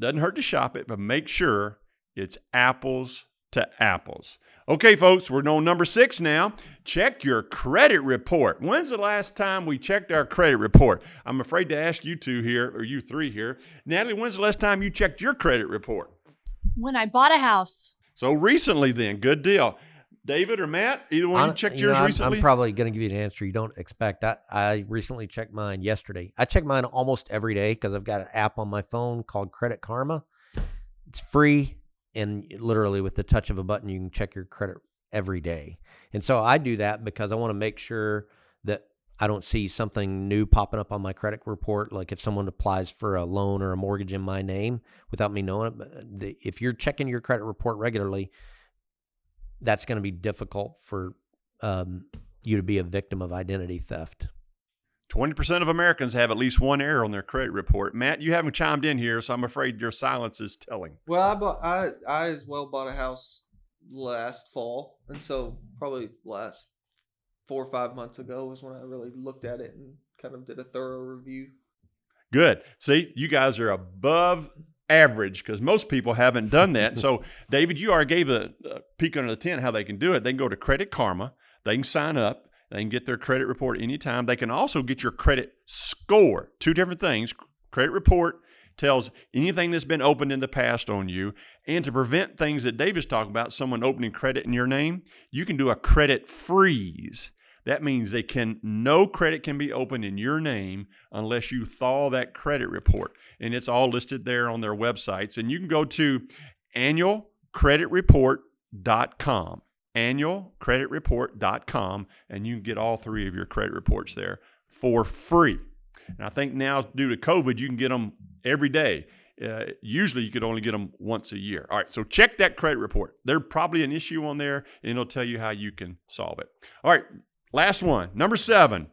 Doesn't 0.00 0.20
hurt 0.20 0.36
to 0.36 0.42
shop 0.42 0.76
it, 0.76 0.86
but 0.86 0.98
make 0.98 1.26
sure 1.26 1.78
it's 2.14 2.38
apples 2.52 3.26
to 3.52 3.68
apples. 3.80 4.38
Okay, 4.68 4.96
folks, 4.96 5.30
we're 5.30 5.42
on 5.48 5.64
number 5.64 5.86
six 5.86 6.20
now. 6.20 6.52
Check 6.84 7.24
your 7.24 7.42
credit 7.42 8.02
report. 8.02 8.60
When's 8.60 8.90
the 8.90 8.98
last 8.98 9.34
time 9.34 9.64
we 9.64 9.78
checked 9.78 10.12
our 10.12 10.26
credit 10.26 10.58
report? 10.58 11.02
I'm 11.24 11.40
afraid 11.40 11.70
to 11.70 11.76
ask 11.76 12.04
you 12.04 12.16
two 12.16 12.42
here, 12.42 12.70
or 12.74 12.84
you 12.84 13.00
three 13.00 13.30
here. 13.30 13.58
Natalie, 13.86 14.12
when's 14.12 14.34
the 14.34 14.42
last 14.42 14.60
time 14.60 14.82
you 14.82 14.90
checked 14.90 15.22
your 15.22 15.32
credit 15.32 15.68
report? 15.68 16.10
When 16.76 16.96
I 16.96 17.06
bought 17.06 17.34
a 17.34 17.38
house. 17.38 17.94
So 18.14 18.32
recently, 18.32 18.92
then, 18.92 19.16
good 19.18 19.40
deal. 19.40 19.78
David 20.28 20.60
or 20.60 20.66
Matt? 20.68 21.06
Either 21.10 21.26
one 21.28 21.40
Hon- 21.40 21.48
you 21.48 21.54
checked 21.54 21.74
you 21.76 21.82
know, 21.82 21.88
yours 21.88 21.96
I'm- 21.96 22.06
recently? 22.06 22.38
I'm 22.38 22.42
probably 22.42 22.70
going 22.72 22.92
to 22.92 22.96
give 22.96 23.02
you 23.10 23.16
an 23.16 23.22
answer 23.24 23.44
you 23.44 23.50
don't 23.52 23.72
expect. 23.78 24.22
I, 24.22 24.36
I 24.52 24.84
recently 24.86 25.26
checked 25.26 25.52
mine 25.52 25.82
yesterday. 25.82 26.32
I 26.38 26.44
check 26.44 26.64
mine 26.64 26.84
almost 26.84 27.28
every 27.30 27.54
day 27.54 27.72
because 27.72 27.94
I've 27.94 28.04
got 28.04 28.20
an 28.20 28.28
app 28.34 28.58
on 28.58 28.68
my 28.68 28.82
phone 28.82 29.22
called 29.24 29.50
Credit 29.50 29.80
Karma. 29.80 30.22
It's 31.08 31.20
free, 31.20 31.78
and 32.14 32.44
literally 32.60 33.00
with 33.00 33.14
the 33.14 33.22
touch 33.24 33.48
of 33.50 33.56
a 33.58 33.64
button, 33.64 33.88
you 33.88 33.98
can 33.98 34.10
check 34.10 34.34
your 34.34 34.44
credit 34.44 34.76
every 35.10 35.40
day. 35.40 35.78
And 36.12 36.22
so 36.22 36.44
I 36.44 36.58
do 36.58 36.76
that 36.76 37.02
because 37.04 37.32
I 37.32 37.34
want 37.36 37.50
to 37.50 37.54
make 37.54 37.78
sure 37.78 38.26
that 38.64 38.82
I 39.18 39.26
don't 39.26 39.42
see 39.42 39.66
something 39.66 40.28
new 40.28 40.44
popping 40.44 40.78
up 40.78 40.92
on 40.92 41.00
my 41.00 41.14
credit 41.14 41.40
report. 41.46 41.90
Like 41.90 42.12
if 42.12 42.20
someone 42.20 42.46
applies 42.46 42.90
for 42.90 43.16
a 43.16 43.24
loan 43.24 43.62
or 43.62 43.72
a 43.72 43.76
mortgage 43.76 44.12
in 44.12 44.20
my 44.20 44.42
name 44.42 44.82
without 45.10 45.32
me 45.32 45.40
knowing 45.40 45.68
it. 45.68 45.78
But 45.78 45.88
uh, 45.88 46.00
the- 46.06 46.36
If 46.44 46.60
you're 46.60 46.74
checking 46.74 47.08
your 47.08 47.22
credit 47.22 47.44
report 47.44 47.78
regularly, 47.78 48.30
that's 49.60 49.84
going 49.84 49.96
to 49.96 50.02
be 50.02 50.10
difficult 50.10 50.76
for 50.80 51.14
um, 51.62 52.06
you 52.42 52.56
to 52.56 52.62
be 52.62 52.78
a 52.78 52.84
victim 52.84 53.22
of 53.22 53.32
identity 53.32 53.78
theft. 53.78 54.28
20% 55.10 55.62
of 55.62 55.68
Americans 55.68 56.12
have 56.12 56.30
at 56.30 56.36
least 56.36 56.60
one 56.60 56.82
error 56.82 57.04
on 57.04 57.10
their 57.10 57.22
credit 57.22 57.52
report. 57.52 57.94
Matt, 57.94 58.20
you 58.20 58.32
haven't 58.32 58.54
chimed 58.54 58.84
in 58.84 58.98
here, 58.98 59.22
so 59.22 59.32
I'm 59.32 59.44
afraid 59.44 59.80
your 59.80 59.90
silence 59.90 60.40
is 60.40 60.56
telling. 60.56 60.98
Well, 61.06 61.22
I 61.22 61.34
bought 61.34 61.58
I 61.62 61.90
I 62.06 62.28
as 62.28 62.44
well 62.46 62.66
bought 62.66 62.88
a 62.88 62.92
house 62.92 63.44
last 63.90 64.52
fall, 64.52 64.98
and 65.08 65.22
so 65.22 65.58
probably 65.78 66.10
last 66.24 66.68
four 67.46 67.64
or 67.64 67.72
five 67.72 67.94
months 67.94 68.18
ago 68.18 68.44
was 68.44 68.62
when 68.62 68.74
I 68.74 68.80
really 68.80 69.10
looked 69.14 69.46
at 69.46 69.60
it 69.60 69.74
and 69.74 69.94
kind 70.20 70.34
of 70.34 70.46
did 70.46 70.58
a 70.58 70.64
thorough 70.64 71.00
review. 71.00 71.48
Good. 72.30 72.60
See, 72.78 73.12
you 73.16 73.28
guys 73.28 73.58
are 73.58 73.70
above 73.70 74.50
average 74.88 75.44
because 75.44 75.60
most 75.60 75.88
people 75.88 76.14
haven't 76.14 76.50
done 76.50 76.72
that. 76.74 76.98
so, 76.98 77.22
David, 77.50 77.78
you 77.78 77.92
already 77.92 78.08
gave 78.08 78.28
a, 78.28 78.50
a 78.64 78.80
peek 78.98 79.16
under 79.16 79.30
the 79.30 79.36
tent 79.36 79.62
how 79.62 79.70
they 79.70 79.84
can 79.84 79.98
do 79.98 80.14
it. 80.14 80.24
They 80.24 80.30
can 80.30 80.38
go 80.38 80.48
to 80.48 80.56
Credit 80.56 80.90
Karma, 80.90 81.34
they 81.64 81.74
can 81.74 81.84
sign 81.84 82.16
up, 82.16 82.48
they 82.70 82.78
can 82.80 82.88
get 82.88 83.06
their 83.06 83.16
credit 83.16 83.46
report 83.46 83.80
anytime. 83.80 84.26
They 84.26 84.36
can 84.36 84.50
also 84.50 84.82
get 84.82 85.02
your 85.02 85.12
credit 85.12 85.54
score. 85.66 86.50
Two 86.58 86.74
different 86.74 87.00
things. 87.00 87.32
Credit 87.70 87.92
report 87.92 88.40
tells 88.76 89.10
anything 89.34 89.70
that's 89.70 89.84
been 89.84 90.02
opened 90.02 90.32
in 90.32 90.40
the 90.40 90.48
past 90.48 90.88
on 90.88 91.08
you. 91.08 91.34
And 91.66 91.84
to 91.84 91.92
prevent 91.92 92.38
things 92.38 92.62
that 92.62 92.76
David's 92.76 93.06
talking 93.06 93.30
about, 93.30 93.52
someone 93.52 93.82
opening 93.82 94.12
credit 94.12 94.44
in 94.44 94.52
your 94.52 94.66
name, 94.66 95.02
you 95.30 95.44
can 95.44 95.56
do 95.56 95.70
a 95.70 95.76
credit 95.76 96.28
freeze. 96.28 97.30
That 97.64 97.82
means 97.82 98.10
they 98.10 98.22
can 98.22 98.58
no 98.62 99.06
credit 99.06 99.42
can 99.42 99.56
be 99.58 99.72
opened 99.72 100.04
in 100.04 100.18
your 100.18 100.40
name 100.40 100.88
unless 101.12 101.52
you 101.52 101.66
thaw 101.66 102.08
that 102.10 102.34
credit 102.34 102.68
report. 102.70 103.12
And 103.40 103.54
it's 103.54 103.68
all 103.68 103.88
listed 103.88 104.24
there 104.24 104.50
on 104.50 104.60
their 104.60 104.74
websites. 104.74 105.38
And 105.38 105.50
you 105.50 105.58
can 105.58 105.68
go 105.68 105.84
to 105.84 106.22
annualcreditreport.com. 106.76 109.62
Annualcreditreport.com 109.96 112.06
and 112.30 112.46
you 112.46 112.56
can 112.56 112.62
get 112.62 112.78
all 112.78 112.96
three 112.96 113.26
of 113.26 113.34
your 113.34 113.46
credit 113.46 113.72
reports 113.72 114.14
there 114.14 114.38
for 114.66 115.04
free. 115.04 115.58
And 116.06 116.24
I 116.24 116.28
think 116.28 116.54
now 116.54 116.82
due 116.82 117.08
to 117.08 117.16
COVID, 117.16 117.58
you 117.58 117.66
can 117.66 117.76
get 117.76 117.88
them 117.88 118.12
every 118.44 118.68
day. 118.68 119.06
Uh, 119.42 119.66
usually 119.82 120.22
you 120.22 120.30
could 120.30 120.42
only 120.42 120.60
get 120.60 120.72
them 120.72 120.92
once 120.98 121.32
a 121.32 121.38
year. 121.38 121.66
All 121.70 121.76
right, 121.76 121.92
so 121.92 122.02
check 122.02 122.38
that 122.38 122.56
credit 122.56 122.78
report. 122.78 123.16
There's 123.24 123.42
probably 123.48 123.84
an 123.84 123.92
issue 123.92 124.26
on 124.26 124.38
there, 124.38 124.64
and 124.82 124.90
it'll 124.90 125.06
tell 125.06 125.22
you 125.22 125.38
how 125.38 125.50
you 125.50 125.70
can 125.70 125.98
solve 126.08 126.40
it. 126.40 126.48
All 126.82 126.90
right, 126.90 127.04
last 127.52 127.82
one. 127.82 128.10
Number 128.14 128.36
seven 128.36 128.88